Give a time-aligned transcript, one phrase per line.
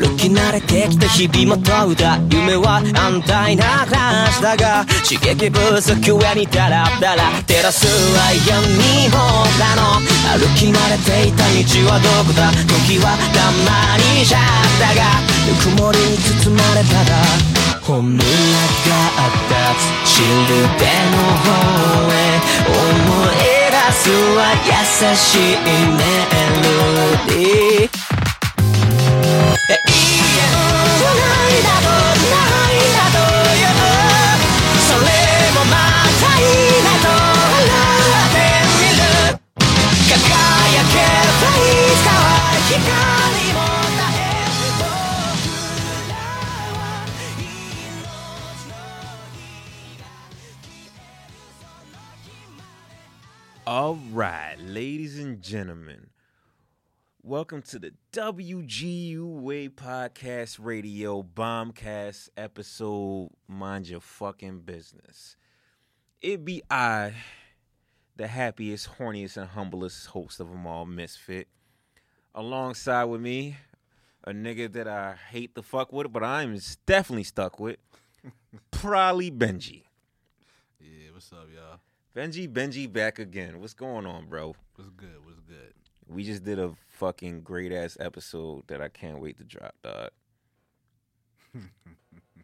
[0.00, 7.84] 歩き慣れてきた日々も問うた夢は安泰な暮らしだが刺激不足上にダラダラ照らす
[8.16, 9.20] は闇僕
[9.60, 10.00] らの。
[10.32, 11.52] 歩き慣れていた道
[11.92, 14.42] はどこだ時はたまにじゃっ
[14.80, 17.20] たがぬくもりに包まれたら
[17.82, 18.30] 本村が
[19.18, 19.76] あった
[20.06, 21.52] シルベの方
[22.08, 22.80] へ思
[23.32, 24.70] い出すは優
[25.14, 26.00] しいメ
[26.62, 26.72] ロ
[27.26, 28.19] ディー。
[53.66, 56.09] All right, ladies and gentlemen,
[57.22, 63.30] welcome to the WGU Way Podcast Radio Bombcast episode.
[63.46, 65.36] Mind your fucking business.
[66.22, 67.12] It be I,
[68.16, 71.48] the happiest, horniest, and humblest host of them all, Misfit.
[72.34, 73.56] Alongside with me,
[74.24, 77.76] a nigga that I hate the fuck with, but I'm definitely stuck with,
[78.70, 79.82] probably Benji.
[80.80, 81.80] Yeah, what's up, y'all?
[82.16, 83.60] Benji, Benji back again.
[83.60, 84.54] What's going on, bro?
[84.76, 85.24] What's good?
[85.24, 85.74] What's good?
[86.10, 90.10] We just did a fucking great ass episode that I can't wait to drop, dog.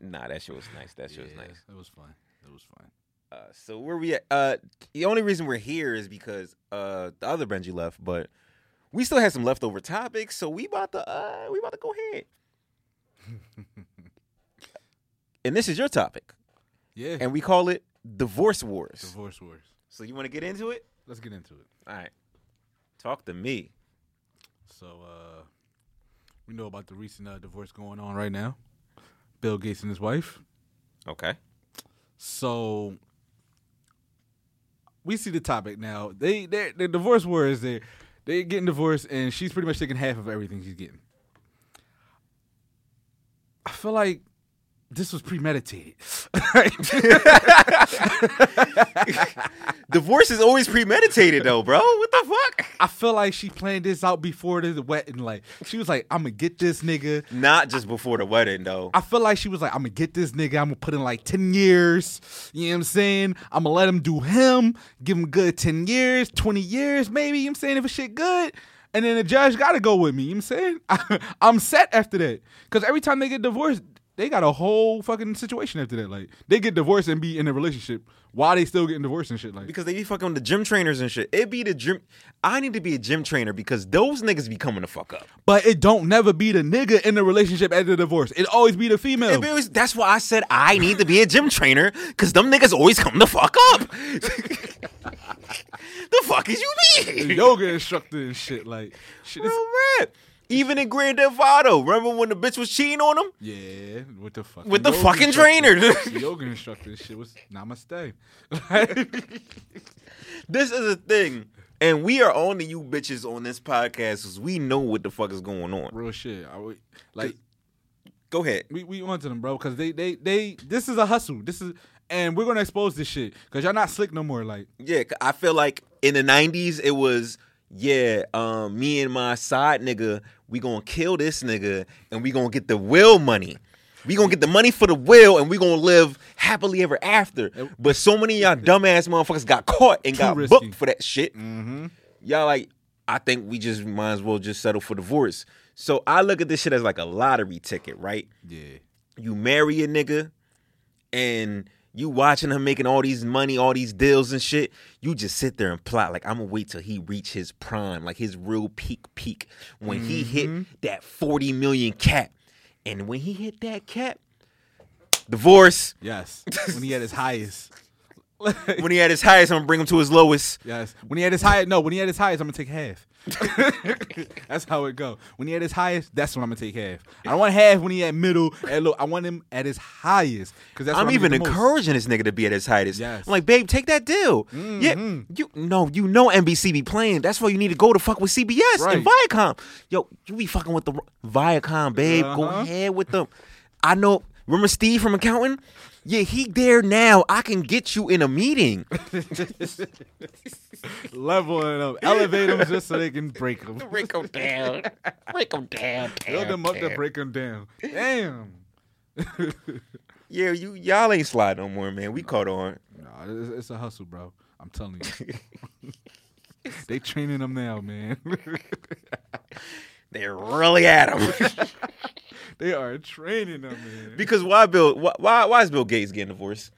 [0.00, 0.94] nah, that shit was nice.
[0.94, 1.62] That shit was nice.
[1.68, 2.14] It was fun.
[2.44, 2.90] It was fun.
[3.32, 4.24] Uh, so where we at?
[4.30, 4.56] Uh,
[4.92, 8.28] the only reason we're here is because uh the other Benji left, but
[8.92, 11.92] we still had some leftover topics, so we about to uh we about to go
[12.12, 12.24] ahead.
[15.44, 16.32] and this is your topic,
[16.94, 17.16] Yeah.
[17.20, 17.82] and we call it
[18.16, 19.00] divorce wars.
[19.00, 19.64] Divorce wars.
[19.88, 20.84] So you want to get into it?
[21.08, 21.66] Let's get into it.
[21.88, 22.10] All right,
[22.98, 23.70] talk to me.
[24.78, 25.42] So, uh,
[26.46, 28.56] we know about the recent uh, divorce going on right now.
[29.40, 30.40] Bill Gates and his wife.
[31.06, 31.34] Okay.
[32.16, 32.96] So,
[35.04, 36.12] we see the topic now.
[36.16, 37.80] They, they, the divorce war is there.
[38.24, 40.98] they, they getting divorced, and she's pretty much taking half of everything she's getting.
[43.64, 44.20] I feel like
[44.90, 45.94] this was premeditated.
[49.90, 51.78] Divorce is always premeditated, though, bro.
[51.78, 52.66] What the fuck?
[52.78, 55.16] I feel like she planned this out before the wedding.
[55.18, 58.90] Like she was like, "I'm gonna get this nigga." Not just before the wedding, though.
[58.94, 60.60] I feel like she was like, "I'm gonna get this nigga.
[60.60, 62.20] I'm gonna put in like ten years."
[62.52, 63.36] You know what I'm saying?
[63.50, 64.76] I'm gonna let him do him.
[65.02, 67.38] Give him good ten years, twenty years, maybe.
[67.38, 68.52] You know what I'm saying if a shit good.
[68.94, 70.22] And then the judge got to go with me.
[70.22, 71.20] You know what I'm saying?
[71.42, 72.40] I'm set after that.
[72.64, 73.82] Because every time they get divorced,
[74.16, 76.10] they got a whole fucking situation after that.
[76.10, 79.38] Like, they get divorced and be in a relationship while they still getting divorced and
[79.40, 79.54] shit.
[79.54, 81.28] Like, Because they be fucking the gym trainers and shit.
[81.32, 82.00] It be the gym.
[82.42, 85.26] I need to be a gym trainer because those niggas be coming the fuck up.
[85.44, 88.32] But it don't never be the nigga in the relationship at the divorce.
[88.32, 89.30] It always be the female.
[89.30, 92.32] It be always- that's why I said I need to be a gym trainer because
[92.32, 93.80] them niggas always come the fuck up.
[96.10, 96.72] the fuck is you
[97.26, 97.30] mean?
[97.36, 98.66] yoga instructor and shit.
[98.66, 98.94] Like
[99.24, 99.66] shit is Real
[100.00, 100.10] rap.
[100.48, 104.34] Even in Grand Theft Auto, remember when the bitch was cheating on him Yeah, with
[104.34, 105.74] the fucking with the fucking trainer?
[106.12, 108.12] Yoga instructor and shit was namaste.
[110.48, 111.46] this is a thing,
[111.80, 115.10] and we are on to you bitches on this podcast because we know what the
[115.10, 115.90] fuck is going on.
[115.92, 116.46] Real shit.
[116.52, 116.78] I would,
[117.14, 117.34] like
[118.30, 118.64] Go ahead.
[118.70, 121.40] we we on to them, bro, because they they they this is a hustle.
[121.42, 121.72] This is
[122.10, 124.44] and we're gonna expose this shit because y'all not slick no more.
[124.44, 127.38] Like yeah, I feel like in the '90s it was
[127.76, 132.50] yeah, um, me and my side nigga, we gonna kill this nigga and we gonna
[132.50, 133.56] get the will money.
[134.06, 137.50] We gonna get the money for the will and we gonna live happily ever after.
[137.78, 140.56] But so many of y'all dumbass motherfuckers got caught and Too got risky.
[140.58, 141.34] booked for that shit.
[141.34, 142.68] Y'all like,
[143.08, 145.44] I think we just might as well just settle for divorce.
[145.74, 148.28] So I look at this shit as like a lottery ticket, right?
[148.46, 148.78] yeah,
[149.18, 150.30] you marry a nigga
[151.12, 154.70] and you watching him making all these money, all these deals and shit,
[155.00, 158.04] you just sit there and plot like I'm gonna wait till he reach his prime,
[158.04, 159.48] like his real peak peak.
[159.78, 160.62] When he hit mm-hmm.
[160.82, 162.30] that 40 million cap.
[162.84, 164.20] And when he hit that cap,
[165.28, 165.94] divorce.
[166.02, 166.44] yes.
[166.74, 167.72] when he had his highest.
[168.38, 170.60] When he had his highest, I'm gonna bring him to his lowest.
[170.62, 170.94] Yes.
[171.08, 173.08] When he had his highest, no, when he had his highest, I'm gonna take half.
[174.48, 175.18] that's how it go.
[175.36, 177.00] When he had his highest, that's when I'm gonna take half.
[177.26, 178.54] I don't want half when he at middle.
[178.68, 180.98] And look, I want him at his highest because that's.
[180.98, 181.56] I'm even gonna get the most.
[181.58, 183.00] encouraging this nigga to be at his highest.
[183.00, 183.26] Yes.
[183.26, 184.46] I'm like, babe, take that deal.
[184.52, 184.94] Yeah,
[185.34, 187.20] you no, you know NBC be playing.
[187.22, 189.58] That's why you need to go to fuck with CBS and Viacom.
[189.90, 190.92] Yo, you be fucking with the
[191.24, 192.24] Viacom, babe.
[192.24, 192.60] Go Uh-huh.
[192.60, 193.26] ahead with them.
[193.82, 194.22] I know.
[194.46, 195.58] Remember Steve from accounting?
[196.08, 197.24] Yeah, he there now.
[197.28, 198.86] I can get you in a meeting.
[201.12, 203.78] Leveling them, elevate them just so they can break them.
[203.90, 204.82] Break him down.
[205.32, 206.12] Break them down.
[206.26, 207.66] Build them up to break them down.
[207.80, 208.52] Damn.
[210.28, 212.12] Yeah, you y'all ain't slide no more, man.
[212.12, 212.80] We caught on.
[212.98, 214.32] No, it's, it's a hustle, bro.
[214.58, 216.72] I'm telling you.
[216.88, 218.16] they training them now, man.
[220.12, 221.48] They're really at him.
[222.58, 224.14] they are training them, man.
[224.16, 224.94] because why Bill?
[224.98, 226.70] Why, why why is Bill Gates getting divorced?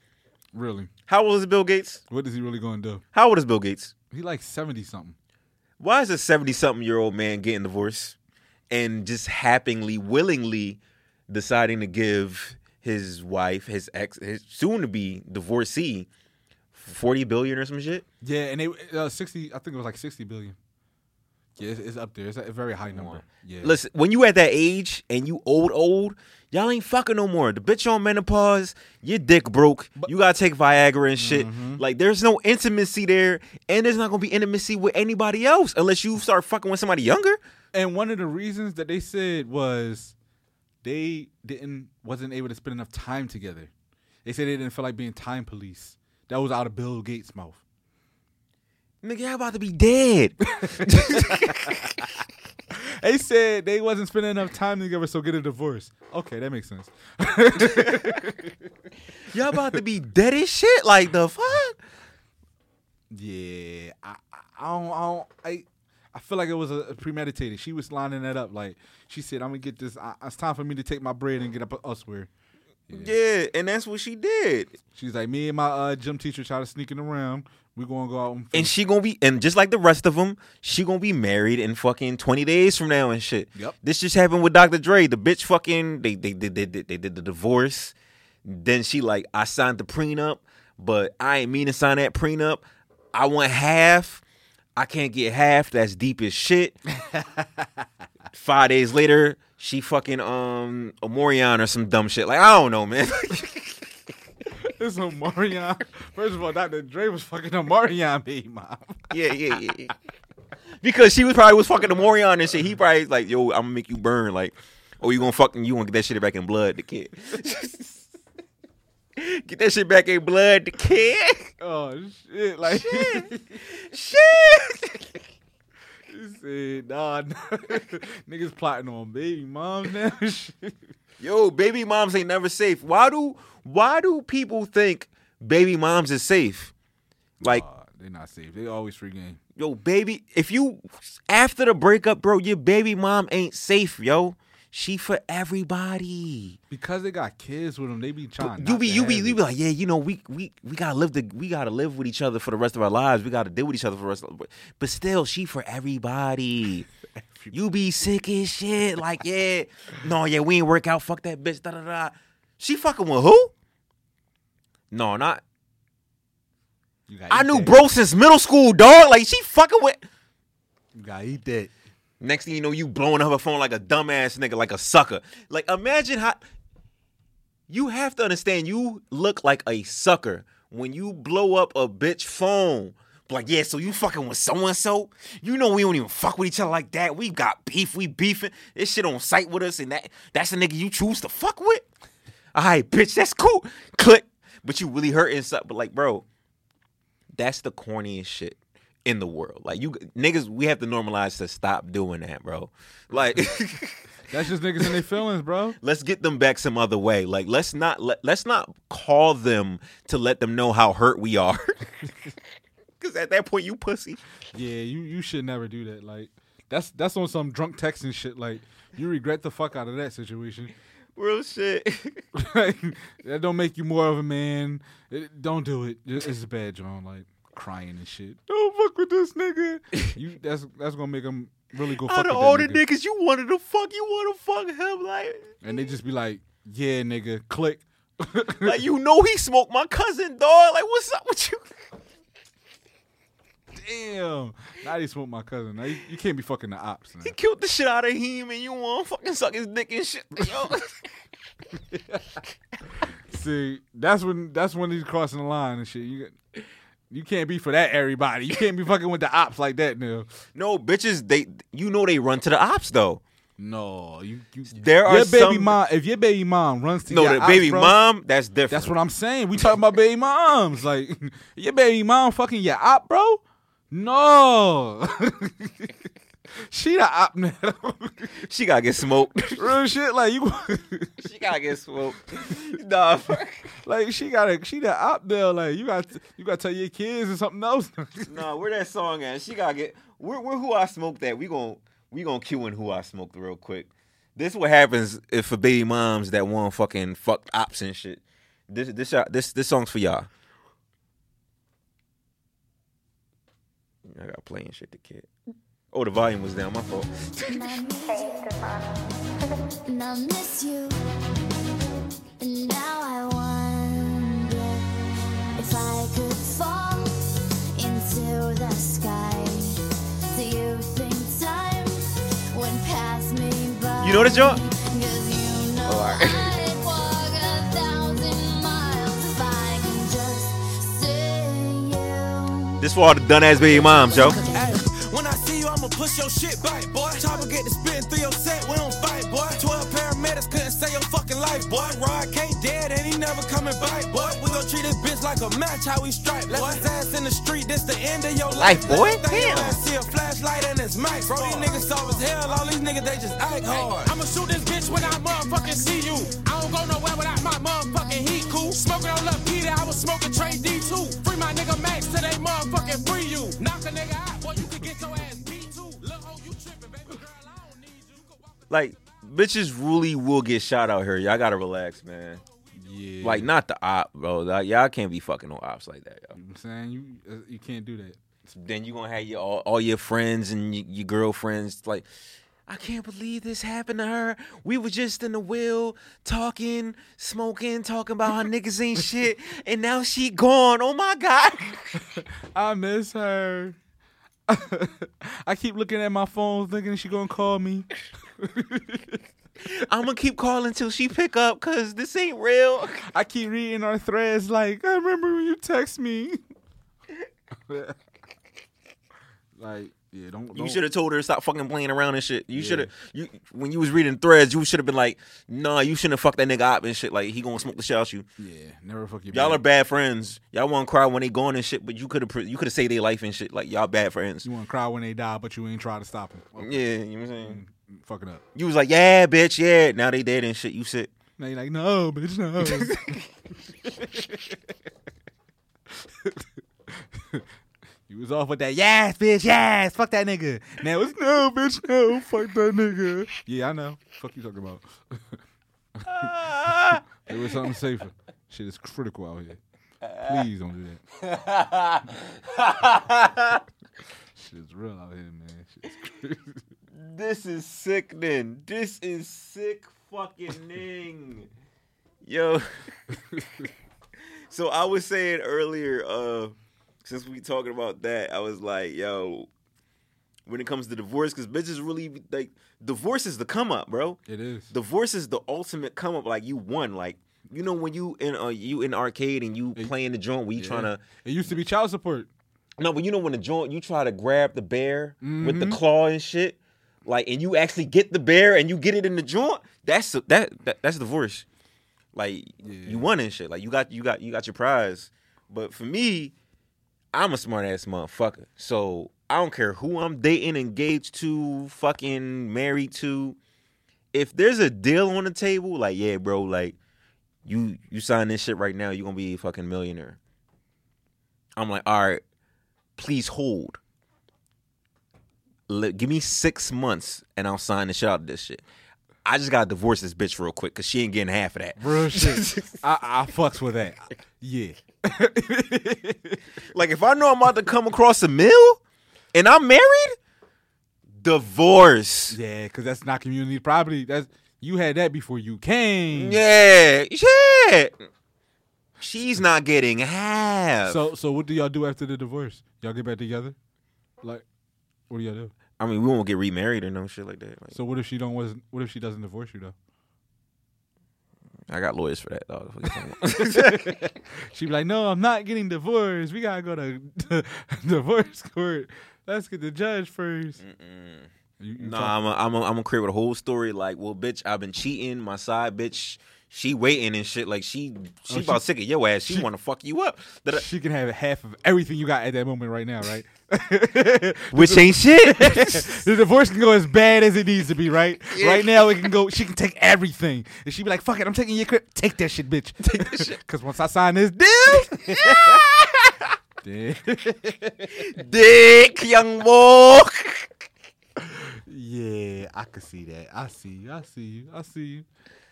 [0.53, 2.01] really, How old is Bill Gates?
[2.09, 3.01] what is he really going to do?
[3.11, 3.93] How old is Bill Gates?
[4.13, 5.13] He like seventy something.
[5.77, 8.17] Why is a seventy something year old man getting divorced
[8.71, 10.79] and just happily, willingly
[11.31, 16.07] deciding to give his wife, his ex, his soon to be divorcee,
[16.71, 18.03] forty billion or some shit?
[18.23, 18.67] Yeah, and they
[18.97, 19.53] uh, sixty.
[19.53, 20.55] I think it was like sixty billion.
[21.59, 22.27] Yeah, it's, it's up there.
[22.27, 23.21] It's a very high number.
[23.45, 23.61] Yeah.
[23.63, 26.15] Listen, when you at that age and you old old,
[26.51, 27.51] y'all ain't fucking no more.
[27.51, 29.89] The bitch on menopause, your dick broke.
[30.07, 31.45] you gotta take Viagra and shit.
[31.45, 31.77] Mm-hmm.
[31.77, 36.03] Like there's no intimacy there, and there's not gonna be intimacy with anybody else unless
[36.03, 37.37] you start fucking with somebody younger.
[37.73, 40.15] And one of the reasons that they said was
[40.83, 43.69] they didn't wasn't able to spend enough time together.
[44.25, 45.97] They said they didn't feel like being time police.
[46.29, 47.63] That was out of Bill Gates' mouth.
[49.03, 50.33] Nigga, y'all about to be dead.
[53.01, 55.89] They said they wasn't spending enough time together, so get a divorce.
[56.13, 56.89] Okay, that makes sense.
[59.33, 60.83] y'all about to be dead as shit.
[60.85, 61.45] Like the fuck?
[63.15, 65.63] Yeah, I, I- I don't, I don't, I,
[66.13, 67.61] I feel like it was a, premeditated.
[67.61, 68.53] She was lining that up.
[68.53, 68.75] Like
[69.07, 69.95] she said, "I'm gonna get this.
[69.97, 72.27] I, it's time for me to take my bread and get up elsewhere."
[72.89, 74.67] Yeah, and that's what she did.
[74.93, 77.45] She's like, "Me and my uh, gym teacher try to sneaking around.
[77.79, 80.15] We gonna go out and, And she gonna be, and just like the rest of
[80.15, 83.47] them, she gonna be married in fucking twenty days from now and shit.
[83.57, 83.73] Yep.
[83.81, 84.79] This just happened with Dr.
[84.79, 85.07] Dre.
[85.07, 87.93] The bitch fucking they they did they, they, they did the divorce.
[88.43, 90.39] Then she like, I signed the prenup,
[90.77, 92.57] but I ain't mean to sign that prenup.
[93.13, 94.21] I want half.
[94.75, 95.71] I can't get half.
[95.71, 96.75] That's deep as shit.
[98.33, 102.27] Five days later, she fucking um Omarion or some dumb shit.
[102.27, 103.07] Like I don't know, man.
[104.85, 105.81] Is Omarion.
[106.15, 106.81] First of all, Dr.
[106.81, 108.77] Dre was fucking Omarion, baby mom.
[109.13, 109.87] Yeah, yeah, yeah.
[110.81, 112.65] Because she was probably was fucking the Morion and shit.
[112.65, 114.33] He probably like, yo, I'm gonna make you burn.
[114.33, 114.53] Like,
[115.01, 117.09] oh, you gonna fucking you gonna get that shit back in blood, the kid.
[119.47, 121.35] get that shit back in blood, the kid.
[121.61, 121.99] Oh
[122.31, 122.57] shit!
[122.57, 123.31] Like Shit.
[123.31, 125.19] he
[126.41, 127.35] said, nah, nah.
[128.29, 130.11] niggas plotting on baby mom now.
[130.27, 130.73] Shit.
[131.19, 132.83] Yo, baby moms ain't never safe.
[132.83, 135.09] Why do why do people think
[135.45, 136.73] baby moms is safe?
[137.41, 138.53] Like, Aw, they not safe.
[138.53, 139.39] They always free game.
[139.55, 140.79] yo, baby, if you
[141.27, 144.35] after the breakup, bro, your baby mom ain't safe, yo.
[144.71, 146.59] She for everybody.
[146.69, 148.67] Because they got kids with them, they be trying.
[148.67, 151.13] you be you be you be like, yeah, you know, we we we gotta live
[151.13, 153.23] the we gotta live with each other for the rest of our lives.
[153.23, 154.39] We gotta deal with each other for the rest of
[154.77, 156.85] but still, she for everybody.
[157.51, 158.97] you be sick as shit.
[158.99, 159.63] Like, yeah,
[160.05, 161.01] no, yeah, we ain't work out.
[161.01, 161.63] Fuck that bitch.
[161.63, 162.09] Da da da.
[162.59, 163.51] She fucking with who?
[164.91, 165.43] No, not.
[167.07, 167.65] You I knew that.
[167.65, 169.09] bro since middle school, dog.
[169.09, 169.97] Like she fucking with.
[170.93, 171.69] You gotta eat that.
[172.21, 174.77] Next thing you know, you blowing up her phone like a dumbass nigga, like a
[174.77, 175.21] sucker.
[175.49, 176.33] Like imagine how
[177.69, 182.25] you have to understand you look like a sucker when you blow up a bitch
[182.25, 182.93] phone.
[183.31, 185.11] Like, yeah, so you fucking with so and so?
[185.41, 187.15] You know we don't even fuck with each other like that.
[187.15, 188.51] We got beef, we beefing.
[188.73, 191.61] This shit on sight with us, and that that's the nigga you choose to fuck
[191.61, 191.81] with.
[192.55, 193.63] All right, bitch, that's cool.
[193.97, 194.25] Click.
[194.65, 195.67] But you really hurting something.
[195.67, 196.25] But like, bro,
[197.37, 198.57] that's the corniest shit
[199.05, 199.61] in the world.
[199.65, 202.69] Like you niggas, we have to normalize to stop doing that, bro.
[203.09, 203.35] Like
[204.31, 205.73] That's just niggas in their feelings, bro.
[205.81, 207.25] let's get them back some other way.
[207.25, 211.35] Like let's not let let's not call them to let them know how hurt we
[211.37, 211.57] are.
[212.99, 214.17] Cause at that point you pussy.
[214.55, 216.03] Yeah, you you should never do that.
[216.03, 216.29] Like
[216.67, 218.37] that's that's on some drunk texting shit.
[218.37, 218.59] Like
[218.97, 220.69] you regret the fuck out of that situation.
[221.15, 221.83] Real shit.
[222.53, 224.81] that don't make you more of a man.
[225.09, 225.97] It- don't do it.
[226.05, 227.03] It- It's a bad John.
[227.03, 227.23] Like
[227.55, 228.35] crying and shit.
[228.47, 229.79] Don't fuck with this nigga.
[230.15, 232.85] You that's that's gonna make them really go fuck Out with of all the nigga.
[232.85, 236.39] niggas you wanted to fuck, you wanna fuck him like And they just be like,
[236.73, 237.79] yeah, nigga, click.
[238.59, 240.73] like you know he smoked my cousin, dog.
[240.73, 241.59] Like what's up with you?
[243.87, 244.53] Damn.
[244.85, 245.75] Now he smoked my cousin.
[245.77, 247.15] Now you, you can't be fucking the ops.
[247.15, 247.21] Now.
[247.23, 250.05] He killed the shit out of him and you wanna fucking suck his dick and
[250.05, 250.25] shit.
[250.47, 250.69] Yo.
[253.33, 256.03] See, that's when that's when he's crossing the line and shit.
[256.03, 256.29] You
[257.11, 258.45] you can't be for that everybody.
[258.45, 260.25] You can't be fucking with the ops like that now.
[260.53, 263.21] No, bitches, they you know they run to the ops though.
[263.61, 264.39] No, you.
[264.53, 265.87] you There are your baby some- mom.
[265.91, 268.71] If your baby mom runs to No, your the ops, baby bro, mom, that's different.
[268.71, 269.49] That's what I'm saying.
[269.49, 270.85] We talking about baby moms.
[270.85, 271.09] Like
[271.57, 273.41] your baby mom fucking your op, bro.
[273.91, 275.05] No,
[276.69, 277.51] she the op now.
[278.49, 279.51] She gotta get smoked.
[279.57, 280.13] Real shit.
[280.13, 280.51] Like you,
[281.29, 282.17] she gotta get smoked.
[282.85, 283.47] nah, fuck.
[283.85, 285.51] like she got to She the op now.
[285.51, 286.05] Like you got.
[286.37, 287.91] You got to tell your kids or something else.
[288.31, 289.41] nah, where that song at?
[289.41, 289.95] She gotta get.
[290.17, 291.37] Where who I smoked at?
[291.37, 291.77] We gon'
[292.11, 293.87] we gonna cue in who I smoked real quick.
[294.35, 298.21] This what happens if for baby moms that want fucking fucked ops and shit.
[298.67, 300.25] This this this this song's for y'all.
[304.21, 305.25] I got playing shit to kid.
[305.91, 306.73] Oh, the volume was down.
[306.73, 307.05] My fault.
[309.87, 310.87] And I miss you.
[312.41, 314.57] And now I wonder
[315.57, 316.99] if I could fall
[317.79, 319.33] into the sky.
[320.37, 321.85] Do you think time
[322.55, 323.49] would pass me
[323.81, 324.05] by?
[324.07, 324.59] You know the joint?
[324.59, 326.21] 'Cause you know Oh, alright.
[326.21, 330.47] I'd walk a thousand miles if I can just
[331.01, 331.97] see
[332.75, 332.79] you.
[332.79, 334.29] This for all the done ass baby moms, yo.
[335.79, 337.07] I'ma push your shit back, boy.
[337.23, 339.47] Chopper get to spitting through your set, we don't fight, boy.
[339.63, 341.87] 12 paramedics couldn't save your fucking life, boy.
[342.03, 344.27] Rod K dead and he never coming back, boy.
[344.43, 346.59] We gon' treat this bitch like a match, how we strike, boy.
[346.59, 348.97] Left his ass in the street, this the end of your Life, life.
[348.99, 349.07] boy.
[349.07, 349.57] Let this thing Damn.
[349.71, 351.27] ass See a flashlight and it's max.
[351.27, 354.03] Bro, these niggas soft as hell, all these niggas, they just act hard.
[354.11, 356.19] I'ma shoot this bitch when I motherfucking see you.
[356.51, 358.73] I don't go nowhere without my motherfucking heat cool.
[358.73, 361.23] Smoking on Lil Peter, I was smoking Trey D2.
[361.23, 363.28] Free my nigga Max till they motherfucking free
[368.69, 368.95] Like
[369.25, 371.17] bitches really will get shot out here.
[371.17, 372.39] Y'all gotta relax, man.
[372.87, 373.25] yeah.
[373.25, 374.39] Like not the op, bro.
[374.39, 376.35] Like, y'all can't be fucking no ops like that, yo.
[376.35, 377.03] I'm saying you.
[377.29, 378.15] Uh, you can't do that.
[378.55, 382.03] then you gonna have your all, all your friends and y- your girlfriends like
[382.71, 384.37] I can't believe this happened to her.
[384.63, 389.81] We were just in the wheel talking, smoking, talking about her niggas ain't shit, and
[389.81, 390.79] now she gone.
[390.79, 391.53] Oh my god.
[392.55, 393.73] I miss her.
[395.47, 397.85] I keep looking at my phone thinking she gonna call me.
[399.91, 402.87] I'm gonna keep calling till she pick up, cause this ain't real.
[403.13, 406.35] I keep reading our threads like, I remember when you text me.
[409.57, 410.57] like, yeah, don't.
[410.57, 412.45] You should have told her to stop fucking playing around and shit.
[412.47, 415.81] You should have you when you was reading threads, you should have been like, nah,
[415.81, 417.13] you shouldn't have fucked that nigga up and shit.
[417.13, 418.23] Like he gonna smoke the shit out you.
[418.39, 419.31] Yeah, never fuck you.
[419.33, 419.55] Y'all baby.
[419.55, 420.39] are bad friends.
[420.51, 422.67] Y'all want to cry when they gone and shit, but you could have you could
[422.67, 423.53] have saved their life and shit.
[423.53, 424.45] Like y'all bad friends.
[424.45, 426.71] You want to cry when they die, but you ain't try to stop them.
[426.71, 427.47] Yeah, you know what I'm saying.
[427.47, 427.65] Mm.
[428.05, 428.41] Fucking up.
[428.55, 429.91] You was like, yeah, bitch, yeah.
[429.91, 430.73] Now they dead and shit.
[430.73, 431.09] You sit.
[431.37, 432.59] Now you're like, no, bitch, no.
[438.09, 440.59] you was off with that, yes, bitch, yes, fuck that nigga.
[440.83, 443.25] Now it's no, bitch, no, fuck that nigga.
[443.45, 443.97] Yeah, I know.
[444.09, 444.81] Fuck you talking about.
[447.29, 448.09] It was something safer.
[448.47, 449.57] Shit is critical out here.
[450.29, 450.87] Please don't do
[451.21, 452.03] that.
[454.35, 455.65] Shit is real out here, man.
[455.71, 456.37] Shit is crazy.
[457.15, 458.61] This is sick, sickening.
[458.65, 461.47] This is sick fucking thing.
[462.25, 462.61] Yo.
[464.49, 466.47] so I was saying earlier, uh,
[467.03, 469.49] since we talking about that, I was like, yo,
[470.45, 472.51] when it comes to divorce, because bitches really like
[472.83, 474.17] divorce is the come up, bro.
[474.27, 474.67] It is.
[474.69, 476.25] Divorce is the ultimate come up.
[476.25, 476.93] Like you won.
[476.95, 477.17] Like
[477.51, 480.55] you know when you in uh, you in arcade and you playing the joint where
[480.55, 482.27] you trying to It used to be child support.
[482.79, 485.59] no, but you know when the joint you try to grab the bear with Mm-hmm.
[485.59, 486.58] the claw and shit,
[487.09, 489.61] like, and you actually get the bear and you get it in the joint.
[489.83, 491.45] That's that, that that's divorce.
[492.13, 493.49] Like you won and shit.
[493.49, 495.09] Like you got you got you got your prize.
[495.49, 496.33] But for me,
[497.11, 498.45] I'm a smart ass motherfucker.
[498.55, 503.35] So I don't care who I'm dating, engaged to, fucking married to.
[504.13, 506.75] If there's a deal on the table, like yeah, bro, like
[507.43, 510.19] you you sign this shit right now, you're gonna be a fucking millionaire.
[511.57, 512.21] I'm like, all right,
[512.97, 513.79] please hold.
[515.69, 518.61] Give me six months and I'll sign the shit out of this shit.
[519.25, 521.75] I just gotta divorce this bitch real quick because she ain't getting half of that.
[521.83, 522.63] Real shit.
[522.83, 523.95] I, I fucks with that.
[524.39, 524.71] Yeah.
[526.73, 528.81] Like if I know I'm about to come across a mill
[529.35, 530.15] and I'm married,
[531.21, 532.33] divorce.
[532.37, 534.05] Yeah, because that's not community property.
[534.05, 534.27] That's
[534.61, 536.31] you had that before you came.
[536.31, 537.89] Yeah, yeah.
[538.99, 540.91] She's not getting half.
[540.91, 542.63] So so what do y'all do after the divorce?
[542.81, 543.53] Y'all get back together?
[544.23, 544.43] Like,
[545.09, 545.51] what do y'all do?
[545.79, 547.61] I mean, we won't get remarried or no shit like that.
[547.61, 549.73] Like, So what if she don't was what if she doesn't divorce you though?
[551.71, 552.71] I got lawyers for that, dog.
[552.73, 554.11] What you talking about?
[554.53, 556.33] She'd be like, No, I'm not getting divorced.
[556.33, 557.43] We gotta go to
[557.87, 558.89] divorce court.
[559.27, 560.63] Let's get the judge first.
[561.59, 563.97] You, you Nah, I'm a, I'm a, I'm gonna create with a whole story like,
[563.99, 565.19] well, bitch, I've been cheating.
[565.19, 566.17] My side bitch,
[566.51, 567.47] she waiting and shit.
[567.47, 569.23] Like she, she Oh, about she- sick of your ass.
[569.23, 570.17] She, she- want to fuck you up.
[570.43, 573.23] That- she can have half of everything you got at that moment right now, right?
[574.51, 575.37] Which ain't shit.
[575.37, 578.21] the divorce can go as bad as it needs to be, right?
[578.45, 579.29] Right now, it can go.
[579.29, 581.83] She can take everything, and she be like, "Fuck it, I'm taking your crib.
[581.95, 582.71] Take that shit, bitch.
[582.83, 585.15] Take that shit." Because once I sign this deal,
[586.65, 586.95] yeah.
[588.29, 589.99] Dick, young boy.
[591.65, 593.27] yeah, I can see that.
[593.33, 593.91] I see you.
[593.91, 594.47] I see you.
[594.53, 595.03] I see you.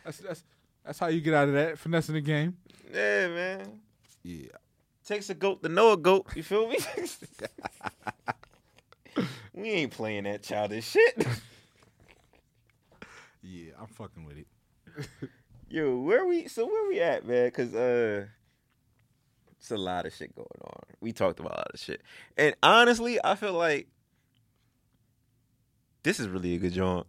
[0.05, 0.43] That's that's
[0.87, 2.55] that's how you get out of that finessing the game.
[2.93, 3.81] Yeah, man.
[4.23, 4.47] Yeah.
[5.05, 6.27] Takes a goat to know a goat.
[6.33, 6.79] You feel me?
[9.53, 11.27] we ain't playing that childish shit.
[13.49, 14.47] Yeah, I'm fucking with it.
[15.69, 16.49] Yo, where we?
[16.49, 17.49] So where we at, man?
[17.51, 18.25] Cause uh,
[19.57, 20.81] it's a lot of shit going on.
[20.99, 22.01] We talked about a lot of shit,
[22.35, 23.87] and honestly, I feel like
[26.03, 27.07] this is really a good joint.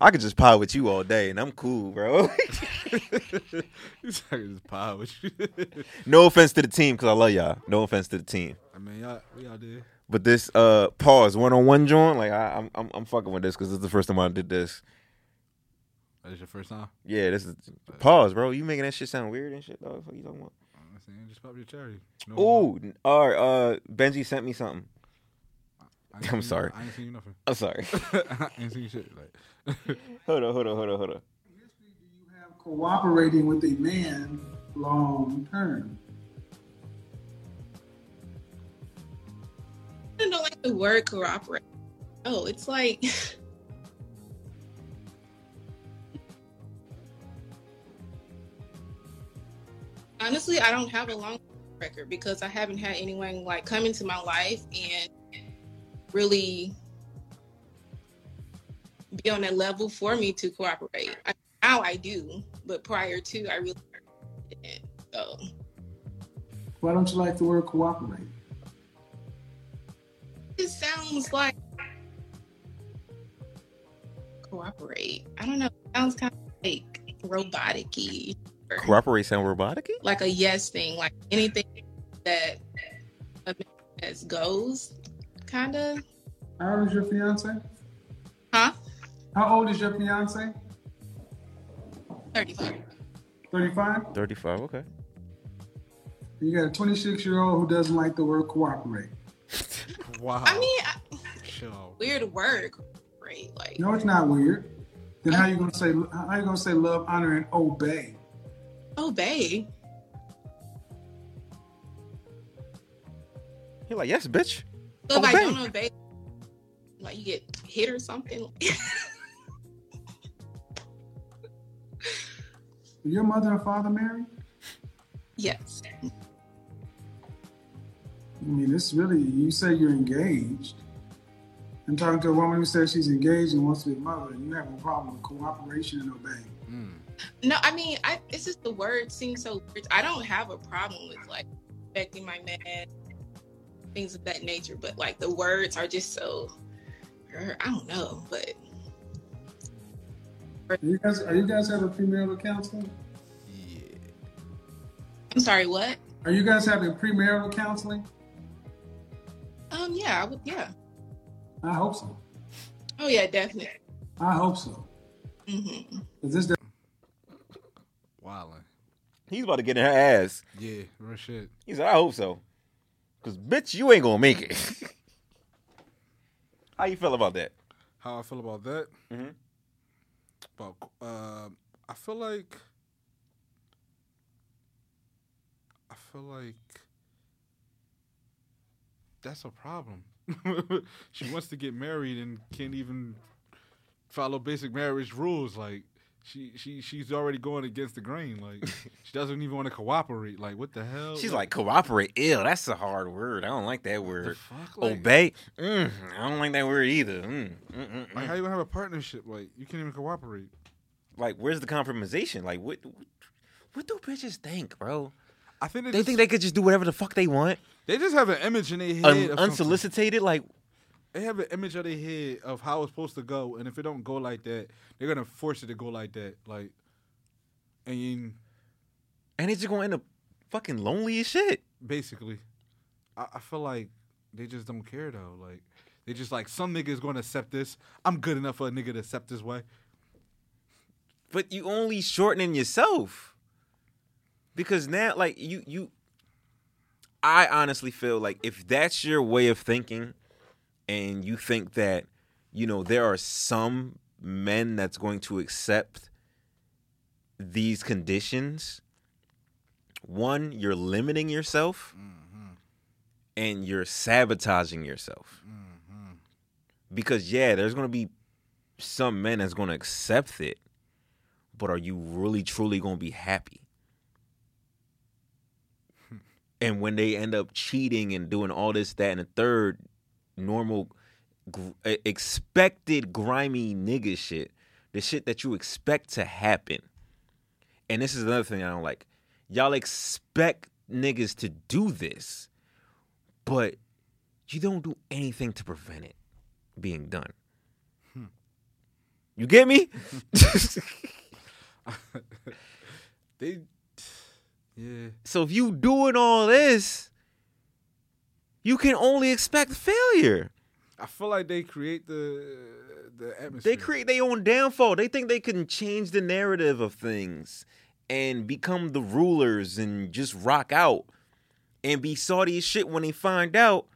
[0.00, 2.28] I could just pie with you all day, and I'm cool, bro.
[4.02, 5.04] He's talking his power.
[6.06, 7.58] no offense to the team, cause I love y'all.
[7.66, 9.82] No offense to the team, I mean, y'all, we out there.
[10.08, 13.42] but this uh pause one on one joint, like I, I'm I'm I'm fucking with
[13.42, 14.82] this because this is the first time I did this.
[16.22, 16.88] That is your first time.
[17.04, 17.54] Yeah, this is
[18.00, 18.50] pause, bro.
[18.50, 20.02] You making that shit sound weird and shit, dog.
[20.04, 20.52] What you talking about?
[20.76, 22.00] I'm saying, just pop your cherry.
[22.26, 23.36] No, Ooh, all right.
[23.36, 24.86] Uh, Benji sent me something.
[26.32, 26.72] I'm sorry.
[26.74, 27.34] I ain't seen you nothing.
[27.46, 27.84] I'm sorry.
[28.12, 29.14] I ain't seen you shit.
[29.16, 29.32] Like,
[30.26, 31.20] hold on, hold on, hold on, hold on.
[31.48, 34.40] History do you have cooperating with a man
[34.74, 35.98] long term?
[40.20, 41.62] I don't like the word cooperate.
[42.24, 43.04] Oh, it's like
[50.20, 51.38] honestly, I don't have a long
[51.80, 55.10] record because I haven't had anyone like come into my life and
[56.12, 56.72] really
[59.22, 61.16] be on that level for me to cooperate.
[61.26, 63.74] I, now I do, but prior to, I really
[64.50, 64.84] didn't.
[65.12, 65.36] So
[66.80, 68.28] Why don't you like the word cooperate?
[70.58, 71.54] it sounds like
[74.42, 75.26] cooperate.
[75.38, 75.66] I don't know.
[75.66, 78.34] It sounds kind of like robotic-y.
[78.78, 79.90] Cooperate sound robotic?
[80.02, 81.64] Like a yes thing, like anything
[82.24, 82.56] that
[83.46, 83.66] a man
[84.02, 84.94] says goes,
[85.46, 86.02] kind of.
[86.58, 87.48] How old is your fiance?
[88.52, 88.72] Huh?
[89.36, 90.50] How old is your fiance?
[92.34, 92.74] 35.
[93.52, 94.02] 35?
[94.14, 94.82] 35, okay.
[96.40, 99.10] You got a 26 year old who doesn't like the word cooperate.
[100.20, 100.42] wow.
[100.46, 101.94] I mean, I, Chill.
[101.98, 102.70] weird word,
[103.22, 103.50] right?
[103.56, 104.70] Like, No, it's not weird.
[105.22, 108.16] Then how you gonna say how you gonna say love, honor, and obey?
[108.96, 109.68] obey.
[113.90, 114.62] You're like, yes, bitch.
[115.10, 115.90] So if I don't obey,
[117.00, 118.50] like you get hit or something.
[123.06, 124.26] Are your mother and father married?
[125.36, 125.80] yes.
[126.02, 126.10] I
[128.42, 130.74] mean, this really you say you're engaged.
[131.86, 134.32] I'm talking to a woman who says she's engaged and wants to be a mother,
[134.32, 136.50] and you have a problem with cooperation and obeying.
[136.68, 136.94] Mm.
[137.44, 139.86] No, I mean, I it's just the word seems so weird.
[139.92, 141.46] I don't have a problem with like
[141.84, 142.86] respecting my man,
[143.94, 146.48] things of that nature, but like the words are just so
[147.60, 148.65] I don't know, but Are
[150.82, 152.90] you guys are you guys having premarital counseling?
[153.48, 153.98] Yeah.
[155.34, 155.96] I'm sorry, what?
[156.24, 158.06] Are you guys having premarital counseling?
[159.70, 160.68] Um, yeah, I would, yeah.
[161.62, 162.16] I hope so.
[162.98, 163.68] Oh yeah, definitely.
[164.20, 164.86] I hope so.
[165.48, 166.56] hmm 'Cause this
[168.24, 168.62] Wildin'.
[169.28, 170.42] He's about to get in her ass.
[170.58, 171.48] Yeah, real shit.
[171.64, 172.40] He said, I hope so.
[173.22, 174.56] Because, bitch, you ain't going to make it.
[176.78, 177.52] How you feel about that?
[177.98, 178.86] How I feel about that?
[179.12, 179.34] Mhm.
[180.58, 181.48] About, uh,
[181.88, 182.56] I feel like,
[185.90, 186.54] I feel like
[189.22, 190.04] that's a problem.
[191.12, 193.14] she wants to get married and can't even
[194.08, 195.56] follow basic marriage rules.
[195.56, 195.82] Like
[196.26, 198.38] she, she, she's already going against the grain.
[198.40, 198.66] Like
[199.02, 200.40] she doesn't even want to cooperate.
[200.40, 201.16] Like what the hell?
[201.16, 202.12] She's like, cooperate.
[202.16, 202.42] Ill.
[202.44, 203.44] that's a hard word.
[203.44, 204.36] I don't like that What word.
[204.36, 204.76] fuck?
[204.76, 205.32] Like, Obey.
[205.58, 207.22] Mm, I don't like that word either.
[207.22, 208.26] Mm, mm, mm, Like mm.
[208.26, 209.22] how you gonna have a partnership?
[209.26, 210.48] Like you can't even cooperate.
[211.18, 212.42] Like, where's the compromisation?
[212.42, 212.78] Like, what,
[213.72, 215.12] what do bitches think, bro?
[215.62, 217.58] I think they, They just, think they could just do whatever the fuck they want,
[217.86, 219.04] they just have an image in their head.
[219.04, 219.38] un- of something.
[219.38, 220.20] unsolicited.
[220.20, 220.42] Like,
[221.16, 223.78] they have an image of their head of how it's supposed to go, and if
[223.78, 226.34] it don't go like that, they're gonna force it to go like that.
[226.46, 226.72] Like,
[227.86, 228.34] and
[229.38, 230.02] and it's just gonna end up
[230.50, 231.62] fucking lonely as shit.
[231.84, 232.38] basically,
[233.16, 233.88] I, I feel like
[234.34, 235.38] they just don't care though.
[235.40, 235.62] Like,
[236.04, 237.78] They just like some nigga is gonna accept this.
[238.04, 239.62] I'm good enough for a nigga to accept this way.
[241.32, 243.34] But you only shortening yourself.
[244.54, 245.90] Because now like you you
[247.22, 250.12] I honestly feel like if that's your way of thinking
[250.88, 252.04] and you think that
[252.52, 256.10] you know there are some men that's going to accept
[257.38, 258.80] these conditions
[260.02, 262.52] one you're limiting yourself mm-hmm.
[263.36, 265.42] and you're sabotaging yourself.
[265.44, 266.12] Mm-hmm.
[266.94, 268.08] Because yeah there's going to be
[268.78, 270.58] some men that's going to accept it
[271.58, 273.60] but are you really truly going to be happy?
[276.58, 279.78] And when they end up cheating and doing all this that and the third
[280.36, 280.88] normal
[281.50, 284.50] gr- expected grimy nigga shit
[284.92, 286.78] the shit that you expect to happen.
[287.90, 289.06] And this is another thing i don't like.
[289.48, 292.48] Y'all expect niggas to do this
[293.44, 293.76] but
[294.48, 296.16] you don't do anything to prevent it
[296.78, 297.32] being done.
[298.12, 298.24] Hmm.
[299.36, 299.88] You get me?
[303.38, 303.58] They,
[304.76, 305.08] yeah.
[305.24, 307.10] So if you doing all this,
[308.66, 310.50] you can only expect failure.
[310.98, 312.58] I feel like they create the
[313.16, 313.72] the atmosphere.
[313.72, 314.96] They create their own downfall.
[314.96, 317.64] They think they can change the narrative of things
[318.10, 321.04] and become the rulers and just rock out
[321.84, 323.86] and be salty as shit when they find out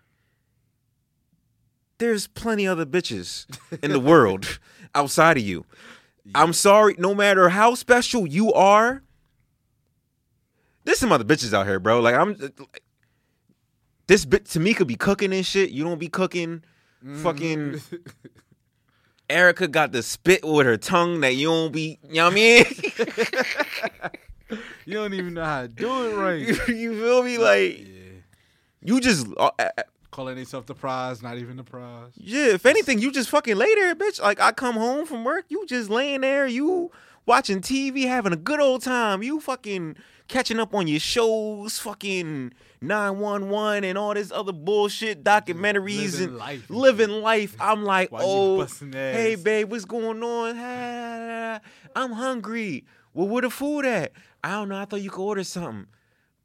[1.98, 3.46] there's plenty other bitches
[3.83, 4.61] in the world
[4.94, 5.66] outside of you.
[6.33, 9.02] I'm sorry, no matter how special you are,
[10.85, 12.00] there's some other bitches out here, bro.
[12.00, 12.37] Like I'm
[14.10, 15.70] this bit to me could be cooking and shit.
[15.70, 16.64] You don't be cooking
[17.22, 17.80] fucking
[19.30, 22.34] Erica got the spit with her tongue that you don't be, you know what I
[22.34, 22.64] mean?
[24.84, 26.68] You don't even know how to do it right.
[26.68, 27.38] you feel me?
[27.38, 27.84] Like yeah.
[28.82, 29.68] you just uh, uh,
[30.10, 32.10] Calling yourself the prize, not even the prize.
[32.16, 34.20] yeah, if anything, you just fucking lay there, bitch.
[34.20, 36.90] Like I come home from work, you just laying there, you
[37.30, 39.22] watching TV, having a good old time.
[39.22, 39.94] You fucking
[40.26, 46.36] catching up on your shows, fucking 911 and all this other bullshit documentaries Living and
[46.38, 46.68] life.
[46.68, 47.54] living life.
[47.60, 51.60] I'm like, oh, hey babe, what's going on?
[51.94, 52.84] I'm hungry.
[53.14, 54.10] Well, where the food at?
[54.42, 54.76] I don't know.
[54.80, 55.86] I thought you could order something.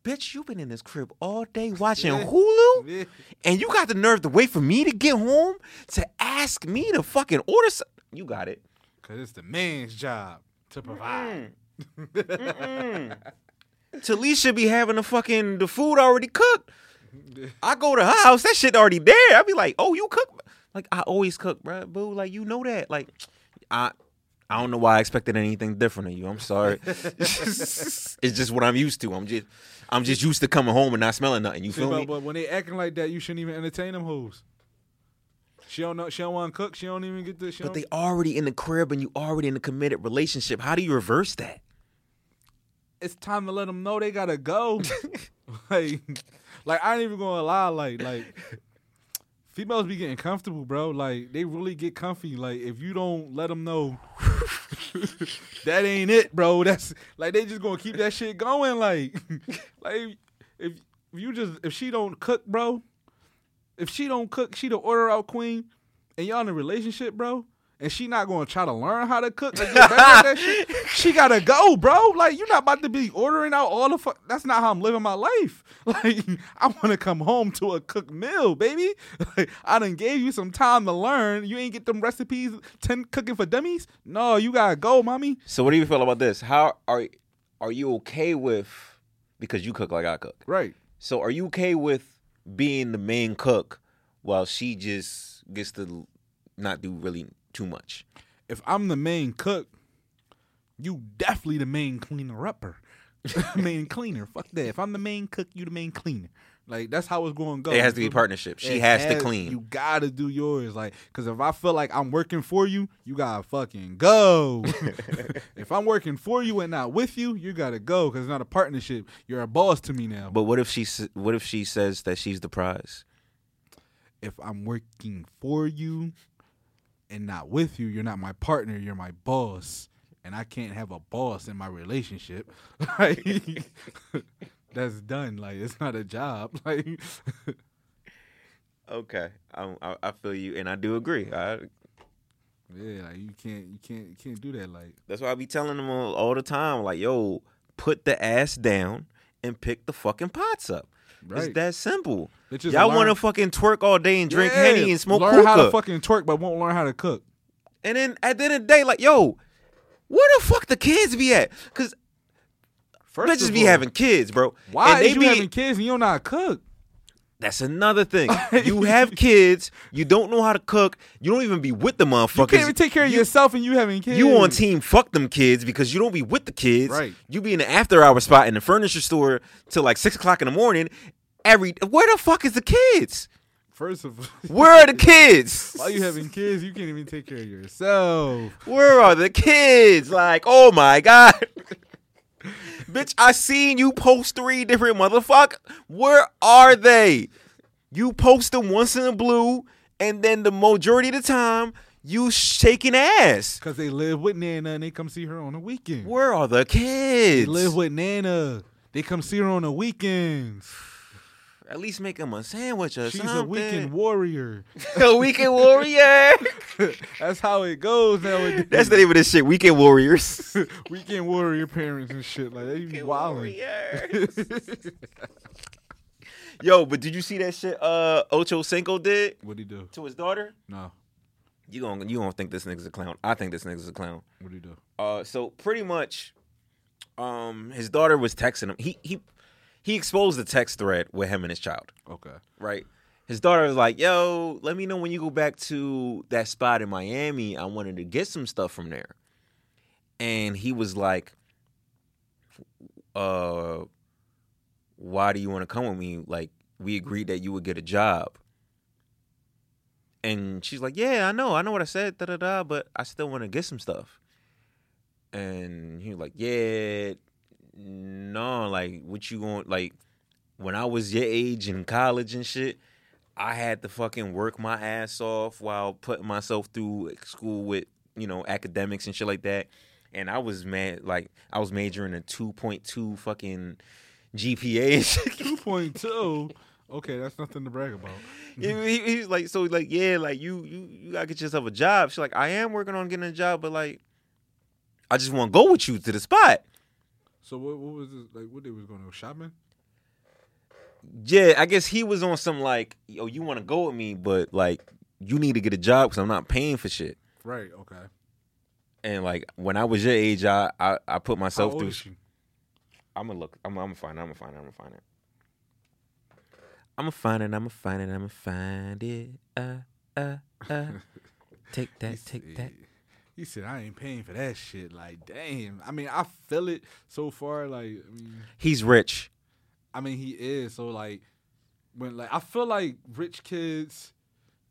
[0.04, 2.26] Bitch, you've been in this crib all day watching Yeah.
[2.32, 3.04] Hulu, Yeah.
[3.44, 5.56] and you got the nerve to wait for me to get home
[5.94, 7.92] to ask me to fucking order something.
[8.14, 8.62] You got it.
[9.02, 10.42] Cause it's the man's job
[10.76, 11.54] to provide.
[13.96, 16.70] Talise should be having the fucking the food already cooked.
[17.64, 19.16] I go to her house, that shit already there.
[19.32, 20.44] I be like, oh, you cook?
[20.74, 21.86] Like I always cook, bro.
[21.86, 22.90] Boo, like you know that.
[22.90, 23.08] Like
[23.72, 23.92] I,
[24.50, 26.28] I don't know why I expected anything different of you.
[26.28, 26.80] I'm sorry.
[26.86, 29.14] it's just what I'm used to.
[29.14, 29.46] I'm just,
[29.90, 31.64] I'm just used to coming home and not smelling nothing.
[31.64, 32.06] You See, feel but, me?
[32.06, 34.44] but when they acting like that, you shouldn't even entertain them hoes.
[35.68, 36.10] She don't know.
[36.10, 36.76] She don't want to cook.
[36.76, 37.58] She don't even get this.
[37.58, 40.62] But they already in the crib and you already in a committed relationship.
[40.62, 41.62] How do you reverse that?
[43.02, 44.82] it's time to let them know they gotta go.
[45.70, 46.02] like,
[46.66, 47.68] like I ain't even gonna lie.
[47.68, 48.26] Like, like
[49.52, 50.90] females be getting comfortable, bro.
[50.90, 52.36] Like they really get comfy.
[52.36, 53.98] Like if you don't let them know
[55.66, 56.64] that ain't it, bro.
[56.64, 58.78] That's like they just gonna keep that shit going.
[58.78, 59.16] Like,
[59.82, 60.18] like
[60.58, 60.74] if, if
[61.14, 62.82] you just if she don't cook, bro.
[63.78, 65.66] If she don't cook, she the order out queen,
[66.18, 67.46] and y'all in a relationship, bro.
[67.78, 69.60] And she not gonna try to learn how to cook.
[69.60, 70.72] Like, get better at that shit.
[70.88, 72.14] She gotta go, bro.
[72.16, 74.18] Like you're not about to be ordering out all the fuck.
[74.30, 75.64] That's not how I'm living my life.
[75.86, 76.26] Like
[76.58, 78.94] I want to come home to a cooked meal, baby.
[79.38, 81.46] Like I done gave you some time to learn.
[81.46, 82.54] You ain't get them recipes.
[82.82, 83.88] Ten cooking for dummies.
[84.06, 85.38] No, you gotta go, mommy.
[85.46, 86.40] So what do you feel about this?
[86.40, 87.10] How are
[87.60, 88.70] are you okay with
[89.40, 90.44] because you cook like I cook?
[90.48, 90.74] Right.
[90.98, 92.15] So are you okay with
[92.56, 93.80] being the main cook
[94.22, 96.08] while she just gets to
[96.58, 98.06] not do really too much?
[98.48, 99.68] If I'm the main cook,
[100.78, 102.78] you definitely the main cleaner upper.
[103.56, 104.26] main cleaner.
[104.26, 104.68] Fuck that.
[104.68, 106.30] If I'm the main cook, you the main cleaner.
[106.68, 107.72] Like that's how it's going to go.
[107.76, 108.10] It has to be me?
[108.10, 108.60] partnership.
[108.60, 109.52] She It has to clean.
[109.52, 113.16] You gotta do yours, like, cause if I feel like I'm working for you, you
[113.16, 114.64] gotta fucking go.
[115.56, 118.42] if I'm working for you and not with you, you gotta go, cause it's not
[118.42, 119.08] a partnership.
[119.28, 120.32] You're a boss to me now.
[120.32, 123.06] But what if she what if she says that she's the prize?
[124.26, 126.14] if I'm working for you
[127.10, 128.78] and not with you, you're not my partner.
[128.78, 129.90] You're my boss,
[130.24, 132.52] and I can't have a boss in my relationship.
[134.76, 135.38] That's done.
[135.38, 136.60] Like it's not a job.
[136.66, 137.00] Like
[138.88, 141.28] Okay, I, I, feel you, and I do agree.
[141.34, 141.54] I,
[142.76, 144.72] yeah, like you can't, you can't, you can't do that.
[144.72, 147.42] Like that's why I be telling them all, all the time, like, yo,
[147.78, 149.08] put the ass down
[149.44, 150.88] and pick the fucking pots up.
[151.32, 152.30] It's that simple.
[152.52, 155.44] Bitches Y'all want to fucking twerk all day and drink Yeah, henny and smoke Learn
[155.44, 155.72] how to hookah.
[155.72, 157.24] fucking twerk, but won't learn how to cook.
[157.84, 159.36] and then at the end of the day, like, yo,
[160.08, 161.52] where the fuck the kids be at?
[161.74, 161.96] Cause
[163.16, 164.54] First bitches be all, having kids, bro.
[164.74, 166.62] Why and they you be, having kids and you don't know how to cook?
[167.40, 168.30] That's another thing.
[168.66, 172.04] you have kids, you don't know how to cook, you don't even be with the
[172.04, 172.40] motherfuckers.
[172.40, 174.18] You can't even take care of You- yourself and you having kids.
[174.18, 176.92] You on team fuck them kids because you don't be with the kids.
[176.92, 177.14] Right.
[177.30, 180.42] You be in the after hour spot in the furniture store till like six o'clock
[180.42, 180.90] in the morning.
[181.46, 183.30] Every where the fuck is the kids?
[183.72, 185.74] First of all, Where are the kids?
[185.78, 188.52] while you having kids, you can't even take care of yourself.
[188.68, 190.10] Where are the kids?
[190.10, 191.48] Like, oh my god.
[192.92, 195.56] Bitch, I seen you post three different motherfucker.
[195.88, 197.30] Where are they?
[197.92, 199.64] You post them once in the blue,
[200.00, 203.60] and then the majority of the time you shaking ass.
[203.60, 206.06] Cause they live with Nana and they come see her on the weekend.
[206.06, 207.48] Where are the They kids?
[207.48, 208.62] live with Nana.
[208.92, 210.72] They come see her on the weekends.
[211.68, 213.38] At least make him a sandwich or She's something.
[213.42, 214.66] a weekend warrior.
[215.02, 216.32] a weekend warrior.
[217.20, 218.66] That's how it goes nowadays.
[218.70, 219.46] That's the name of this shit.
[219.46, 220.56] Weekend warriors.
[220.90, 223.56] weekend warrior parents and shit like they be wilding.
[226.62, 227.82] Yo, but did you see that shit?
[227.82, 229.90] Uh, Ocho Cinco did What'd he do?
[229.92, 230.54] to his daughter.
[230.70, 230.92] No.
[231.70, 233.16] You gonna you gonna think this nigga's a clown?
[233.24, 234.22] I think this nigga's a clown.
[234.40, 234.78] What'd he do?
[235.00, 236.34] Uh, so pretty much,
[237.18, 238.76] um, his daughter was texting him.
[238.78, 239.20] He he
[239.86, 241.92] he exposed the text thread with him and his child.
[242.10, 242.32] Okay.
[242.58, 242.88] right?
[243.28, 246.82] His daughter was like, "Yo, let me know when you go back to that spot
[246.82, 247.56] in Miami.
[247.56, 249.16] I wanted to get some stuff from there."
[250.20, 251.34] And he was like,
[253.16, 253.86] "Uh,
[254.96, 256.18] why do you want to come with me?
[256.26, 258.40] Like, we agreed that you would get a job."
[260.24, 262.88] And she's like, "Yeah, I know, I know what I said, da da da, but
[262.96, 264.20] I still want to get some stuff."
[265.32, 267.14] And he was like, "Yeah,
[267.76, 269.94] no, like, what you going like?"
[270.58, 272.80] when I was your age in college and shit,
[273.36, 277.84] I had to fucking work my ass off while putting myself through school with,
[278.16, 279.68] you know, academics and shit like that.
[280.14, 283.76] And I was mad, like, I was majoring a 2.2 fucking
[284.34, 285.38] GPA.
[285.38, 286.52] Two point two.
[286.90, 288.12] Okay, that's nothing to brag about.
[288.58, 291.72] he, he- he's like, so like, yeah, like you, you, you gotta get yourself a
[291.72, 292.12] job.
[292.12, 294.00] She's like, I am working on getting a job, but like,
[295.12, 296.62] I just want to go with you to the spot.
[297.46, 298.46] So what, what was this like?
[298.50, 299.52] What they was going to go shopping?
[301.24, 304.16] Yeah, I guess he was on some like, yo, you want to go with me,
[304.16, 304.82] but like,
[305.20, 307.20] you need to get a job because I'm not paying for shit.
[307.44, 307.70] Right.
[307.82, 308.02] Okay.
[309.04, 311.90] And like, when I was your age, I I, I put How myself old through.
[311.90, 312.16] is she?
[313.16, 313.58] I'm gonna look.
[313.64, 314.22] I'm, I'm gonna find it.
[314.22, 314.58] I'm gonna find it.
[314.58, 315.04] I'm gonna find it.
[316.98, 317.46] I'm gonna find it.
[317.46, 318.06] I'm gonna find it.
[318.06, 319.30] I'm gonna find it.
[319.56, 319.76] Uh,
[320.18, 320.86] uh, uh.
[321.72, 322.26] Take that.
[322.26, 322.72] Take that.
[323.36, 325.82] He said, "I ain't paying for that shit." Like, damn.
[325.86, 327.68] I mean, I feel it so far.
[327.68, 329.32] Like, I mean, He's rich.
[329.94, 330.74] I mean, he is.
[330.76, 331.22] So like,
[331.98, 334.14] when like, I feel like rich kids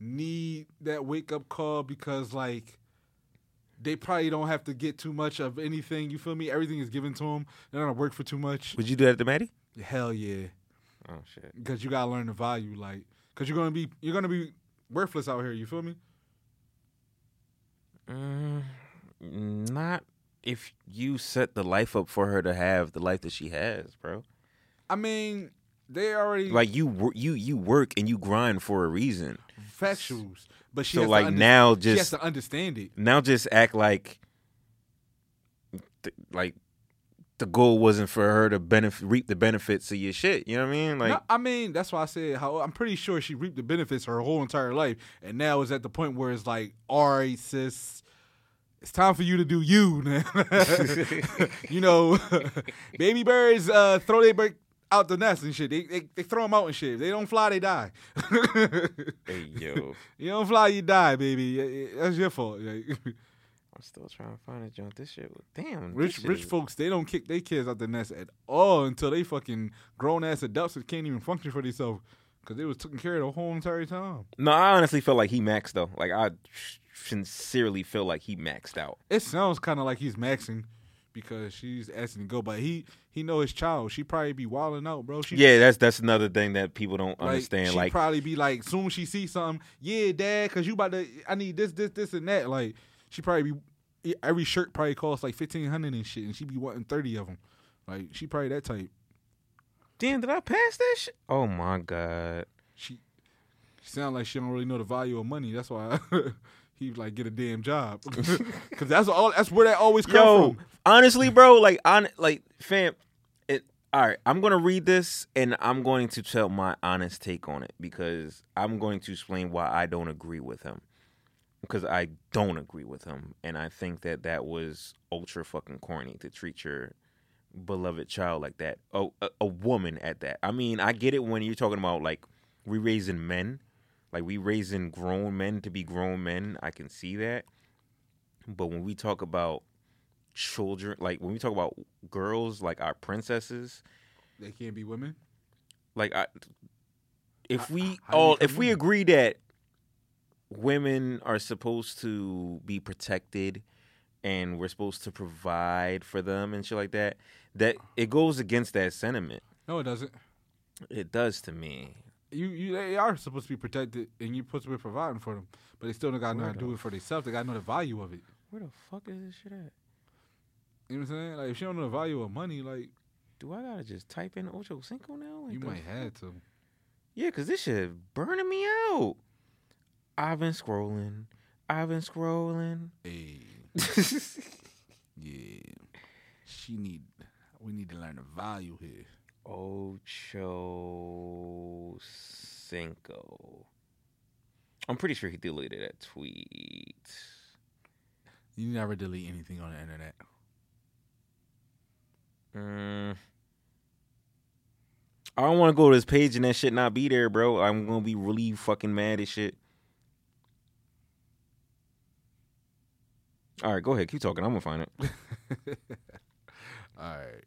[0.01, 2.79] need that wake up call because like.
[3.83, 6.09] They probably don't have to get too much of anything.
[6.09, 6.51] You feel me?
[6.51, 7.47] Everything is given to them.
[7.71, 8.75] They don't work for too much.
[8.79, 9.51] Would you do that to Maddie?
[9.83, 10.47] Hell yeah.
[11.09, 11.53] Oh shit.
[11.55, 13.03] because you gotta learn the value, like,
[13.35, 14.55] because you're gonna be you're gonna be
[14.89, 15.53] worthless out here.
[15.53, 15.97] You feel me?
[18.09, 18.63] Mm,
[19.21, 20.05] not
[20.43, 23.95] if you set the life up for her to have the life that she has,
[23.97, 24.23] bro.
[24.91, 25.51] I mean,
[25.89, 29.39] they already Like you, you, you work and you grind for a reason.
[29.81, 32.91] factuals, but she So like under- now, she has to understand it.
[32.97, 34.19] now, just act like,
[36.03, 36.55] th- like
[37.45, 40.49] the goal wasn't for her to benefit, reap the benefits of your shit.
[40.49, 40.99] You know what I mean?
[40.99, 43.63] Like, No, I mean, that's why I said how I'm pretty sure she reaped the
[43.63, 47.19] benefits her whole entire life, and now is at the point where it's like, all
[47.19, 48.03] right, sis.
[48.81, 50.03] It's time for you to do you.
[50.05, 50.25] now."
[51.69, 52.19] you know,
[52.99, 54.57] baby birds uh, throw their bird
[54.91, 55.69] out the nest and shit.
[55.71, 56.95] They, they they throw them out and shit.
[56.95, 57.91] If they don't fly, they die.
[59.27, 61.89] hey yo, You don't fly, you die, baby.
[61.95, 62.61] That's your fault.
[63.75, 64.95] Like, I'm still trying to find a joint.
[64.97, 67.79] This shit, was- damn, rich shit rich is- folks, they don't kick their kids out
[67.79, 71.61] the nest at all until they fucking grown ass adults that can't even function for
[71.63, 72.01] themselves
[72.41, 74.27] because they was taking care of the whole entire time.
[74.39, 75.91] No, I honestly feel like he maxed though.
[75.97, 76.31] Like I
[76.95, 78.99] sincerely feel like he maxed out.
[79.11, 80.65] It sounds kind of like he's maxing
[81.13, 83.93] because she's asking to go, but he he know his child.
[83.93, 85.23] She probably be wilding out, bro.
[85.23, 87.71] She, Yeah, that's that's another thing that people don't like, understand.
[87.71, 90.93] She Like, probably be like, soon as she see something, yeah, dad, cause you about
[90.93, 92.49] to, I need this, this, this, and that.
[92.51, 92.75] Like,
[93.15, 93.53] she probably
[94.03, 97.17] be every shirt probably costs like fifteen hundred and shit, and she be wanting thirty
[97.17, 97.39] of them.
[97.87, 98.91] Like, she probably that type.
[99.99, 101.17] damn, did I pass that shit?
[101.29, 102.47] Oh my god.
[102.75, 102.99] She,
[103.83, 105.53] she sound like she don't really know the value of money.
[105.53, 105.99] That's why
[106.75, 108.03] he like get a damn job,
[108.77, 109.31] cause that's all.
[109.31, 110.65] That's where that always come Yo, from.
[110.85, 112.95] honestly, bro, like on like fam,
[113.49, 117.23] it All right, I'm going to read this and I'm going to tell my honest
[117.23, 120.81] take on it because I'm going to explain why I don't agree with him.
[121.65, 123.35] Because I don't agree with him.
[123.43, 126.93] And I think that that was ultra fucking corny to treat your
[127.65, 128.79] beloved child like that.
[128.93, 130.39] Oh, a, a woman at that.
[130.43, 132.25] I mean, I get it when you're talking about like
[132.67, 133.61] we raising men,
[134.13, 136.57] like we raising grown men to be grown men.
[136.63, 137.45] I can see that.
[138.47, 139.63] But when we talk about
[140.35, 141.75] children, like when we talk about
[142.11, 143.83] girls, like our princesses,
[144.41, 145.17] They can't be women.
[145.95, 146.27] like I,
[147.49, 149.37] if we do all if we agree that
[150.51, 153.63] women are supposed to be protected
[154.23, 157.17] and we're supposed to provide for them and shit like that,
[157.55, 159.43] that it goes against that sentiment.
[159.69, 160.11] No, it doesn't.
[160.91, 161.97] It does to me.
[162.31, 165.35] You, you, they are supposed to be protected, and you're supposed to be providing for
[165.35, 165.47] them.
[165.79, 167.27] But they still don't got to know how to do it for themselves.
[167.27, 168.21] They got to know the value of it.
[168.51, 169.73] Where the fuck is this shit at?
[170.89, 171.37] You know what I'm saying?
[171.37, 172.89] Like if you don't know the value of money, like
[173.39, 175.45] Do I gotta just type in Ocho Cinco now?
[175.45, 176.35] Like you might have to.
[177.15, 179.17] Yeah, cause this shit burning me out.
[180.17, 181.25] I've been scrolling.
[181.69, 182.91] I've been scrolling.
[183.03, 183.41] Hey,
[185.17, 185.61] yeah.
[186.45, 187.03] She need.
[187.61, 189.07] We need to learn the value here.
[189.47, 189.99] Ocho
[192.01, 193.67] Cinco.
[194.89, 196.97] I'm pretty sure he deleted that tweet.
[198.57, 200.15] You never delete anything on the internet.
[202.57, 203.17] Mm.
[205.37, 207.61] I don't want to go to this page and that shit not be there, bro.
[207.61, 209.57] I'm gonna be really fucking mad at shit.
[213.63, 214.45] All right, go ahead, keep talking.
[214.45, 214.91] I'm gonna find it
[217.01, 217.45] All right.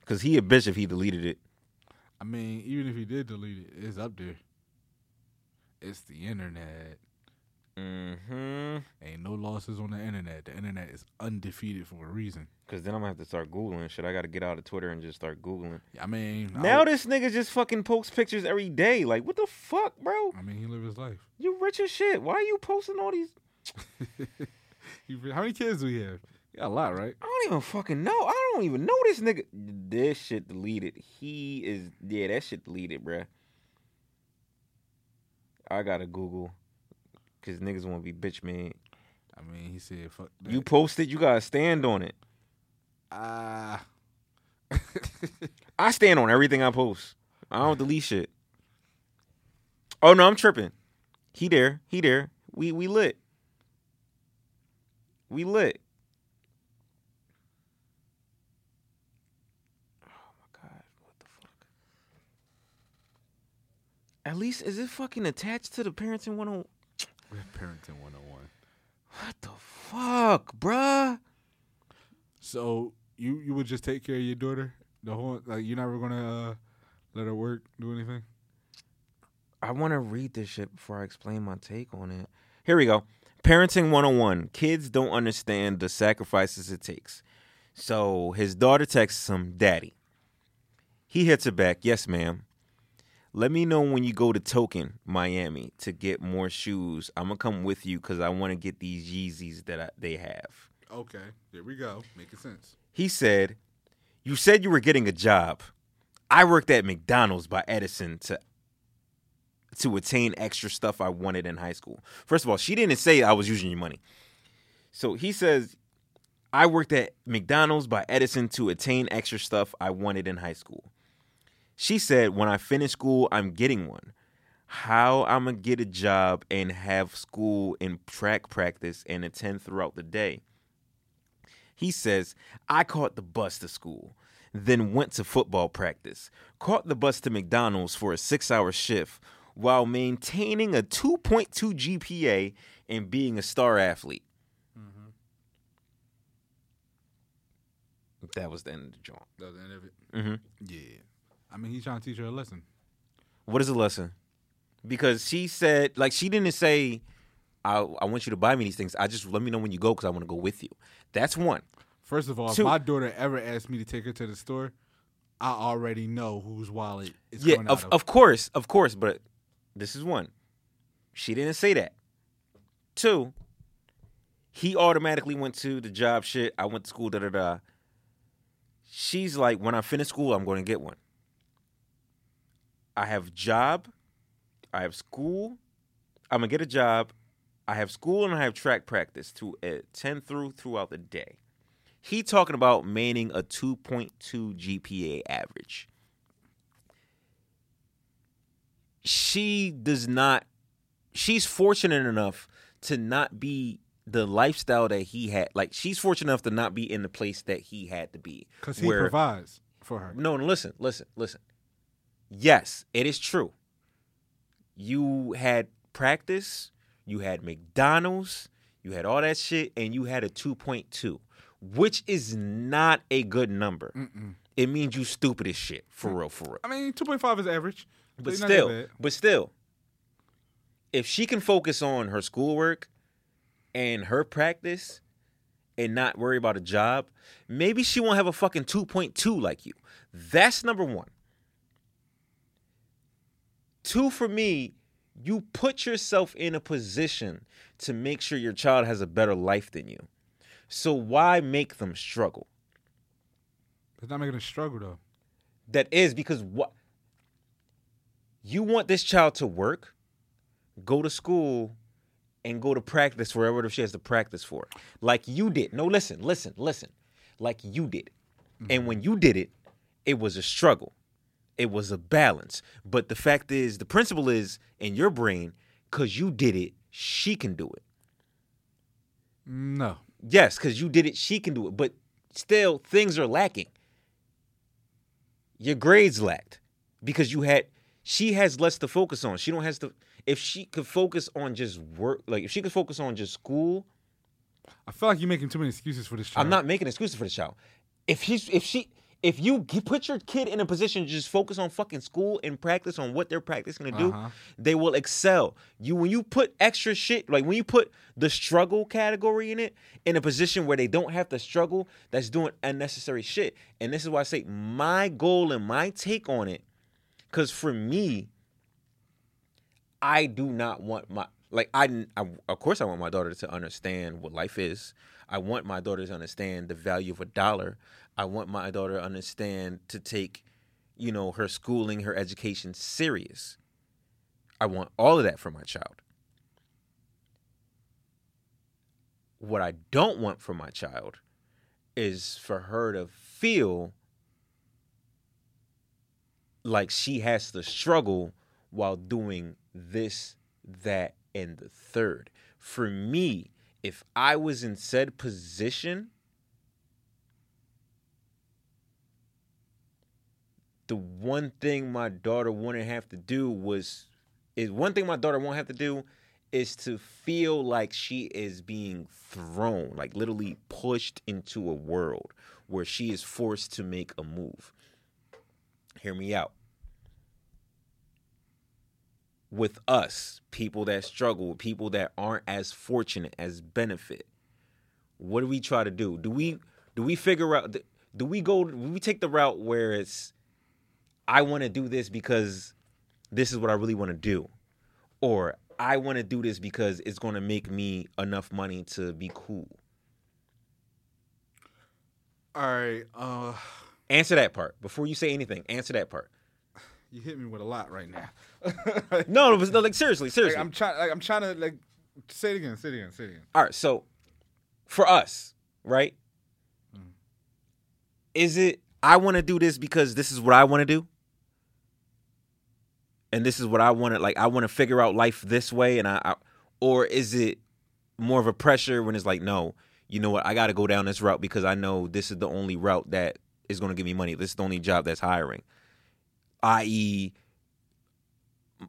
[0.00, 1.38] because he a bitch if he deleted it.
[2.20, 4.36] I mean, even if he did delete it, it's up there.
[5.80, 6.98] It's the internet.
[7.78, 8.78] Mm-hmm.
[9.06, 10.46] Ain't no losses on the internet.
[10.46, 12.48] The internet is undefeated for a reason.
[12.66, 14.04] Because then I'm gonna have to start googling shit.
[14.04, 15.80] I gotta get out of Twitter and just start googling.
[16.00, 19.04] I mean, Now would- this nigga just fucking posts pictures every day.
[19.04, 20.32] Like, what the fuck, bro?
[20.36, 21.18] I mean, he live his life.
[21.38, 22.20] You rich as shit.
[22.20, 23.28] Why are you posting all these?
[25.08, 26.20] He, how many kids do he have?
[26.52, 27.14] He got a lot, right?
[27.20, 28.12] I don't even fucking know.
[28.12, 29.44] I don't even know this nigga.
[29.52, 31.02] This shit deleted.
[31.18, 33.24] He is yeah, that shit deleted, bruh.
[35.70, 36.52] I gotta Google
[37.40, 38.72] because niggas want to be bitch man.
[39.36, 42.14] I mean, he said, "Fuck that." You posted, you gotta stand on it.
[43.10, 43.84] ah.
[45.78, 47.14] I stand on everything I post.
[47.50, 48.28] I don't delete shit.
[50.02, 50.72] Oh no, I'm tripping.
[51.32, 51.80] He there.
[51.86, 52.30] He there.
[52.54, 53.16] We we lit.
[55.28, 55.80] We lit.
[60.06, 60.10] Oh
[60.40, 61.50] my god, what the fuck?
[64.24, 66.64] At least is it fucking attached to the parenting one on
[67.54, 68.48] Parenting 101.
[69.20, 71.18] what the fuck, bruh?
[72.40, 75.98] So you you would just take care of your daughter the whole like you're never
[75.98, 76.54] gonna uh,
[77.14, 78.22] let her work do anything.
[79.60, 82.28] I want to read this shit before I explain my take on it.
[82.64, 83.02] Here we go.
[83.42, 84.50] Parenting 101.
[84.52, 87.22] Kids don't understand the sacrifices it takes.
[87.74, 89.94] So his daughter texts him, Daddy.
[91.06, 92.44] He hits her back, Yes, ma'am.
[93.32, 97.10] Let me know when you go to Token, Miami, to get more shoes.
[97.16, 99.90] I'm going to come with you because I want to get these Yeezys that I,
[99.96, 100.68] they have.
[100.90, 101.18] Okay,
[101.52, 102.02] there we go.
[102.16, 102.76] Making sense.
[102.90, 103.56] He said,
[104.24, 105.62] You said you were getting a job.
[106.30, 108.40] I worked at McDonald's by Edison to
[109.78, 112.00] to attain extra stuff I wanted in high school.
[112.26, 114.00] First of all, she didn't say I was using your money.
[114.90, 115.76] So he says,
[116.52, 120.84] I worked at McDonald's by Edison to attain extra stuff I wanted in high school.
[121.76, 124.12] She said, when I finish school, I'm getting one.
[124.66, 129.94] How I'm gonna get a job and have school and track practice and attend throughout
[129.94, 130.40] the day.
[131.74, 132.34] He says,
[132.68, 134.16] I caught the bus to school,
[134.52, 139.22] then went to football practice, caught the bus to McDonald's for a six hour shift
[139.58, 142.54] while maintaining a 2.2 GPA
[142.88, 144.22] and being a star athlete.
[148.36, 149.22] That was the end of the joint.
[149.38, 149.92] That was the end of it.
[150.14, 150.34] hmm
[150.72, 150.98] Yeah.
[151.52, 152.62] I mean, he's trying to teach her a lesson.
[153.46, 154.12] What is the lesson?
[154.86, 157.02] Because she said, like, she didn't say,
[157.64, 158.94] I, I want you to buy me these things.
[158.96, 160.68] I just let me know when you go because I want to go with you.
[161.12, 161.62] That's one.
[162.04, 164.36] First of all, Two- if my daughter ever asked me to take her to the
[164.36, 164.72] store,
[165.40, 167.92] I already know whose wallet is yeah, coming out of, of.
[167.92, 169.18] of course, of course, but
[169.78, 170.28] this is one.
[171.12, 171.94] She didn't say that.
[172.94, 173.32] Two,
[174.50, 176.54] he automatically went to the job shit.
[176.58, 177.58] I went to school, da da da.
[178.90, 180.96] She's like, when I finish school, I'm going to get one.
[182.96, 183.88] I have job,
[184.72, 185.58] I have school.
[186.30, 187.12] I'm gonna get a job.
[187.66, 191.38] I have school and I have track practice to attend eh, through throughout the day.
[192.00, 195.87] He talking about manning a 2.2 GPA average.
[199.08, 200.44] She does not
[201.14, 202.46] she's fortunate enough
[202.82, 205.48] to not be the lifestyle that he had.
[205.54, 208.46] Like she's fortunate enough to not be in the place that he had to be.
[208.60, 210.14] Because he where- provides for her.
[210.14, 211.40] no, listen, listen, listen.
[212.28, 213.52] Yes, it is true.
[214.76, 216.70] You had practice,
[217.06, 218.50] you had McDonald's,
[218.82, 221.18] you had all that shit, and you had a 2.2,
[221.62, 223.92] which is not a good number.
[224.58, 226.18] It means you stupid as shit, for mm.
[226.18, 226.58] real, for real.
[226.62, 227.88] I mean, 2.5 is average.
[228.20, 229.52] But it's not that still, but still,
[230.92, 232.88] if she can focus on her schoolwork
[233.74, 235.00] and her practice
[235.76, 237.06] and not worry about a job,
[237.46, 239.72] maybe she won't have a fucking 2.2 like you.
[240.12, 241.08] That's number one.
[243.84, 244.74] Two, for me,
[245.14, 247.44] you put yourself in a position
[247.78, 250.08] to make sure your child has a better life than you.
[250.68, 252.46] So why make them struggle?
[254.02, 254.98] It's not making a struggle, though.
[255.68, 256.72] that is because what
[258.42, 259.94] you want this child to work,
[260.84, 261.76] go to school,
[262.44, 264.68] and go to practice wherever she has to practice for,
[265.00, 265.72] like you did.
[265.72, 266.90] No, listen, listen, listen,
[267.38, 268.10] like you did.
[268.70, 269.50] And when you did it,
[270.04, 270.92] it was a struggle.
[271.56, 272.62] It was a balance.
[272.84, 275.52] But the fact is, the principle is in your brain,
[275.90, 277.82] because you did it, she can do it.
[279.46, 279.98] No.
[280.20, 281.76] Yes, because you did it, she can do it.
[281.76, 281.94] But
[282.32, 283.68] still, things are lacking.
[285.58, 286.60] Your grades lacked
[287.02, 287.66] because you had.
[288.10, 289.36] She has less to focus on.
[289.36, 289.92] She don't has to.
[290.24, 293.84] If she could focus on just work, like if she could focus on just school,
[294.86, 296.46] I feel like you're making too many excuses for this child.
[296.46, 297.54] I'm not making excuses for the child.
[298.06, 298.88] If he's, if she,
[299.22, 302.58] if you put your kid in a position to just focus on fucking school and
[302.58, 304.30] practice on what they're practicing to do, Uh-huh.
[304.56, 305.54] they will excel.
[305.78, 309.74] You when you put extra shit, like when you put the struggle category in it,
[310.06, 313.54] in a position where they don't have to struggle, that's doing unnecessary shit.
[313.82, 316.62] And this is why I say my goal and my take on it,
[317.30, 318.28] because for me,
[320.00, 323.50] I do not want my like I, I of course I want my daughter to
[323.50, 324.94] understand what life is.
[325.28, 327.76] I want my daughter to understand the value of a dollar.
[328.16, 330.44] I want my daughter to understand to take,
[330.96, 333.58] you know, her schooling, her education serious.
[334.60, 336.02] I want all of that for my child.
[339.38, 341.18] What I don't want for my child
[341.96, 343.92] is for her to feel
[346.64, 348.32] like she has to struggle
[348.70, 350.36] while doing this,
[350.82, 352.30] that, and the third.
[352.58, 353.50] For me,
[353.82, 356.08] if I was in said position,
[360.88, 364.06] the one thing my daughter wouldn't have to do was
[364.56, 366.02] is one thing my daughter won't have to do
[366.50, 372.32] is to feel like she is being thrown, like literally pushed into a world
[372.66, 374.72] where she is forced to make a move.
[376.00, 376.52] Hear me out.
[379.50, 384.26] With us, people that struggle, people that aren't as fortunate as benefit,
[385.16, 386.18] what do we try to do?
[386.18, 386.58] Do we
[386.94, 387.74] do we figure out
[388.16, 390.32] do we go do we take the route where it's
[391.26, 392.74] I want to do this because
[393.30, 394.48] this is what I really want to do
[395.20, 399.12] or I want to do this because it's going to make me enough money to
[399.12, 399.68] be cool.
[402.54, 403.04] All right.
[403.14, 403.52] Uh,
[404.10, 405.64] Answer that part before you say anything.
[405.68, 406.30] Answer that part.
[407.10, 408.30] you hit me with a lot right now.
[409.28, 410.58] No, was no, like seriously, Like, seriously.
[410.58, 410.98] I'm trying.
[410.98, 411.74] Like, I'm trying to like
[412.28, 412.76] say it again.
[412.76, 413.12] Say it again.
[413.12, 413.42] Say it again.
[413.54, 414.04] All right, so
[414.86, 415.54] for us,
[415.84, 416.14] right?
[416.96, 417.10] Mm.
[418.34, 421.06] Is it I want to do this because this is what I want to do?
[423.32, 425.72] And this is what I want to like I want to figure out life this
[425.72, 426.34] way and I, I
[426.80, 427.58] or is it
[428.16, 429.74] more of a pressure when it's like no,
[430.08, 430.46] you know what?
[430.46, 433.10] I got to go down this route because I know this is the only route
[433.10, 433.38] that
[433.68, 434.34] is going to give me money.
[434.34, 435.62] This is the only job that's hiring.
[436.62, 437.32] i.e.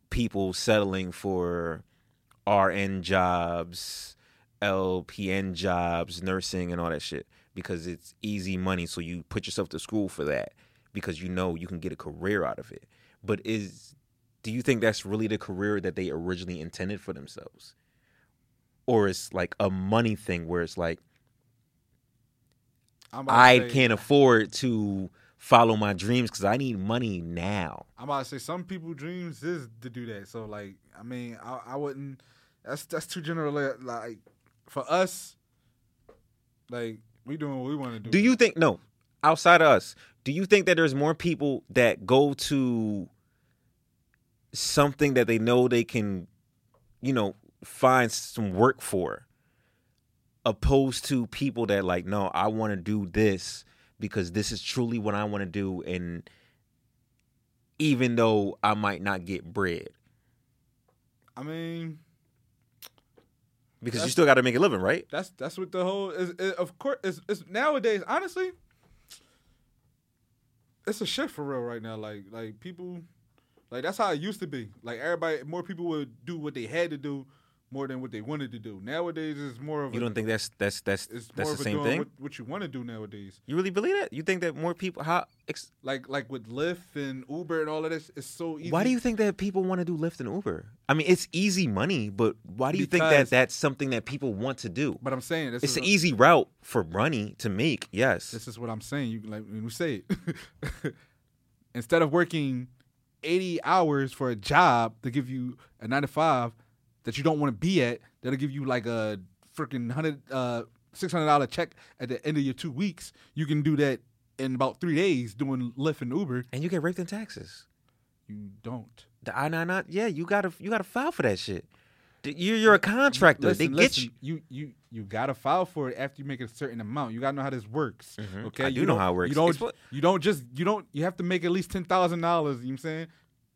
[0.10, 1.84] people settling for
[2.48, 4.16] RN jobs,
[4.62, 8.86] LPN jobs, nursing, and all that shit because it's easy money.
[8.86, 10.54] So you put yourself to school for that
[10.94, 12.86] because you know you can get a career out of it.
[13.24, 13.96] But is
[14.44, 17.76] do you think that's really the career that they originally intended for themselves?
[18.86, 21.00] Or it's like a money thing where it's like
[23.14, 27.86] I say- can't afford to follow my dreams because I need money now.
[27.98, 30.28] I'm about to say some people dreams is to do that.
[30.28, 32.22] So like, I mean, I, I wouldn't.
[32.64, 33.54] That's that's too general.
[33.82, 34.20] Like
[34.68, 35.36] for us,
[36.70, 38.10] like we doing what we want to do.
[38.10, 38.80] Do you think no,
[39.24, 43.10] outside of us, do you think that there's more people that go to
[44.54, 46.28] something that they know they can,
[47.02, 49.26] you know, find some work for
[50.50, 53.64] opposed to people that like, no, I want to do this
[54.00, 56.28] because this is truly what I want to do, and
[57.78, 59.90] even though I might not get bread,
[61.38, 62.00] I mean,
[63.84, 65.06] because you still got to make a living, right?
[65.12, 66.32] that's that's what the whole is.
[66.32, 68.02] is of course, it's, it's nowadays.
[68.08, 68.52] Honestly,
[70.88, 71.96] it's a shift for real right now.
[71.96, 73.02] Like like people,
[73.70, 74.70] like that's how it used to be.
[74.82, 77.28] Like everybody, more people would do what they had to do
[77.72, 78.80] more than what they wanted to do.
[78.84, 81.84] Nowadays, it's more of You a, don't think that's that's that's it's that's the same
[81.84, 82.00] thing?
[82.00, 83.42] What, what you want to do nowadays.
[83.46, 84.12] You really believe that?
[84.14, 85.04] You think that more people?
[85.04, 85.26] How?
[85.48, 88.72] Ex- Like like with Lyft and Uber and all of this, it's so easy.
[88.72, 90.66] why do you think that people want to do Lyft and Uber?
[90.88, 94.34] I mean, it's easy money, but why do you think that that's something that people
[94.34, 94.98] want to do?
[95.02, 97.88] But I'm saying It's is an easy route for money to make.
[97.92, 98.32] Yes.
[98.32, 99.12] This is what I'm saying.
[99.12, 100.96] You like when we say it.
[101.76, 102.68] Instead of working
[103.24, 106.54] 80 hours for a job to give you a nine to five
[107.04, 109.20] that you don't want to be at, that'll give you like a
[109.58, 113.12] freaking hundred uh six hundred dollar check at the end of your two weeks.
[113.34, 114.00] You can do that
[114.38, 116.46] in about three days doing Lyft and Uber.
[116.54, 117.66] and you get raped in taxes.
[118.28, 119.06] You don't.
[119.24, 119.86] The I nine nine.
[119.90, 121.66] Yeah, you gotta you gotta file for that shit.
[122.24, 123.48] You're you're a contractor.
[123.48, 124.42] Listen, they get listen, you.
[124.50, 127.14] You you gotta file for it after you make a certain amount.
[127.14, 128.18] You gotta know how this works.
[128.20, 128.62] Okay, Mm-hmm.
[128.66, 129.30] I do You know don't- how it works.
[129.30, 129.56] You don't.
[129.58, 130.44] Expl- You don't just.
[130.56, 130.86] You don't.
[130.92, 132.58] You have to make at least ten thousand dollars.
[132.62, 133.08] You know what I'm saying?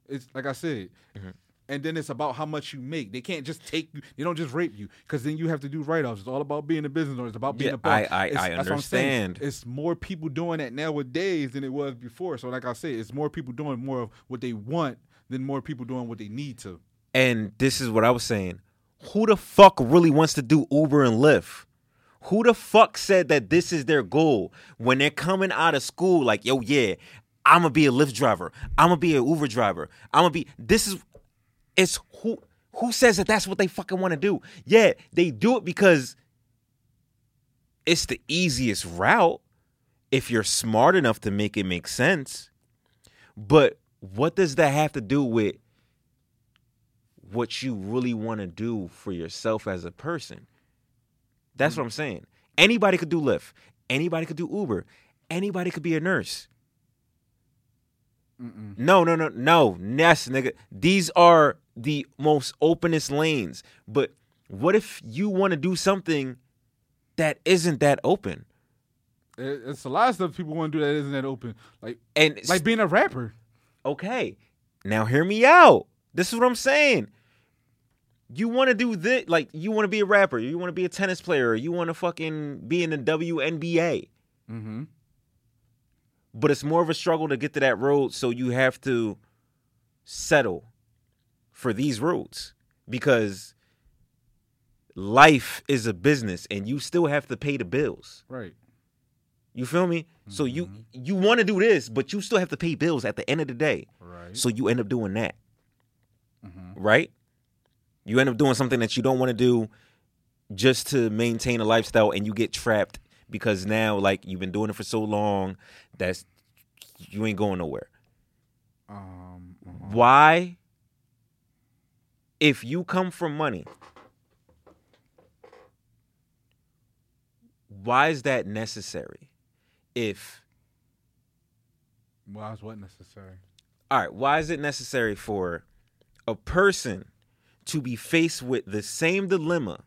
[0.09, 0.89] It's like I said.
[1.17, 1.29] Mm-hmm.
[1.73, 3.11] And then it's about how much you make.
[3.11, 4.01] They can't just take you.
[4.15, 6.19] They don't just rape you because then you have to do write offs.
[6.19, 7.27] It's all about being a business owner.
[7.27, 7.91] It's about being Yeah, a boss.
[8.11, 9.23] I- I- It's- I that's what I'm saying.
[9.23, 9.47] understand.
[9.47, 12.37] It's more people doing that nowadays than it was before.
[12.37, 14.99] So like I said, it's more people doing more of what they want
[15.29, 16.79] than more people doing what they need to.
[17.13, 18.59] And this is what I was saying.
[19.13, 21.65] Who the fuck really wants to do Uber and Lyft?
[22.25, 26.23] Who the fuck said that this is their goal when they're coming out of school?
[26.23, 26.95] Like, yo, yeah,
[27.45, 28.51] I'm gonna be a Lyft driver.
[28.77, 29.89] I'm gonna be an Uber driver.
[30.13, 30.47] I'm gonna be.
[30.57, 30.97] This is.
[31.75, 32.37] It's who
[32.77, 34.41] who says that that's what they fucking want to do.
[34.65, 36.15] Yeah, they do it because
[37.85, 39.41] it's the easiest route
[40.11, 42.49] if you're smart enough to make it make sense.
[43.37, 45.55] But what does that have to do with
[47.33, 50.47] what you really want to do for yourself as a person.
[51.55, 52.25] That's what I'm saying.
[52.57, 53.53] Anybody could do Lyft.
[53.89, 54.85] Anybody could do Uber.
[55.29, 56.47] Anybody could be a nurse.
[58.39, 59.77] No, no, no, no.
[59.79, 60.53] Yes, nigga.
[60.71, 63.63] These are the most openest lanes.
[63.87, 64.13] But
[64.47, 66.37] what if you want to do something
[67.15, 68.45] that isn't that open?
[69.37, 71.55] It's a lot of stuff people want to do that isn't that open.
[71.81, 73.33] Like And like being a rapper.
[73.85, 74.37] okay,
[74.85, 75.87] now hear me out.
[76.13, 77.07] This is what I'm saying.
[78.35, 80.73] You want to do this, like you want to be a rapper, you want to
[80.73, 84.09] be a tennis player, you want to fucking be in the WNBA,
[84.51, 84.83] Mm-hmm.
[86.33, 88.13] but it's more of a struggle to get to that road.
[88.13, 89.17] So you have to
[90.03, 90.65] settle
[91.53, 92.53] for these roads
[92.89, 93.53] because
[94.95, 98.25] life is a business, and you still have to pay the bills.
[98.27, 98.53] Right.
[99.53, 100.07] You feel me?
[100.27, 100.81] So you mm-hmm.
[100.93, 103.41] you want to do this, but you still have to pay bills at the end
[103.41, 103.87] of the day.
[103.99, 104.35] Right.
[104.35, 105.35] So you end up doing that.
[106.45, 106.81] Mm-hmm.
[106.81, 107.11] Right?
[108.05, 109.69] You end up doing something that you don't want to do
[110.53, 112.99] just to maintain a lifestyle and you get trapped
[113.29, 115.57] because now like you've been doing it for so long
[115.97, 116.25] that's
[116.97, 117.89] you ain't going nowhere.
[118.89, 119.55] Um.
[119.65, 119.87] Uh-huh.
[119.91, 120.57] Why
[122.43, 123.63] if you come from money
[127.83, 129.29] why is that necessary?
[129.95, 130.41] If
[132.31, 133.35] Why is what necessary?
[133.91, 135.63] all right, why is it necessary for
[136.27, 137.05] a person
[137.65, 139.83] to be faced with the same dilemma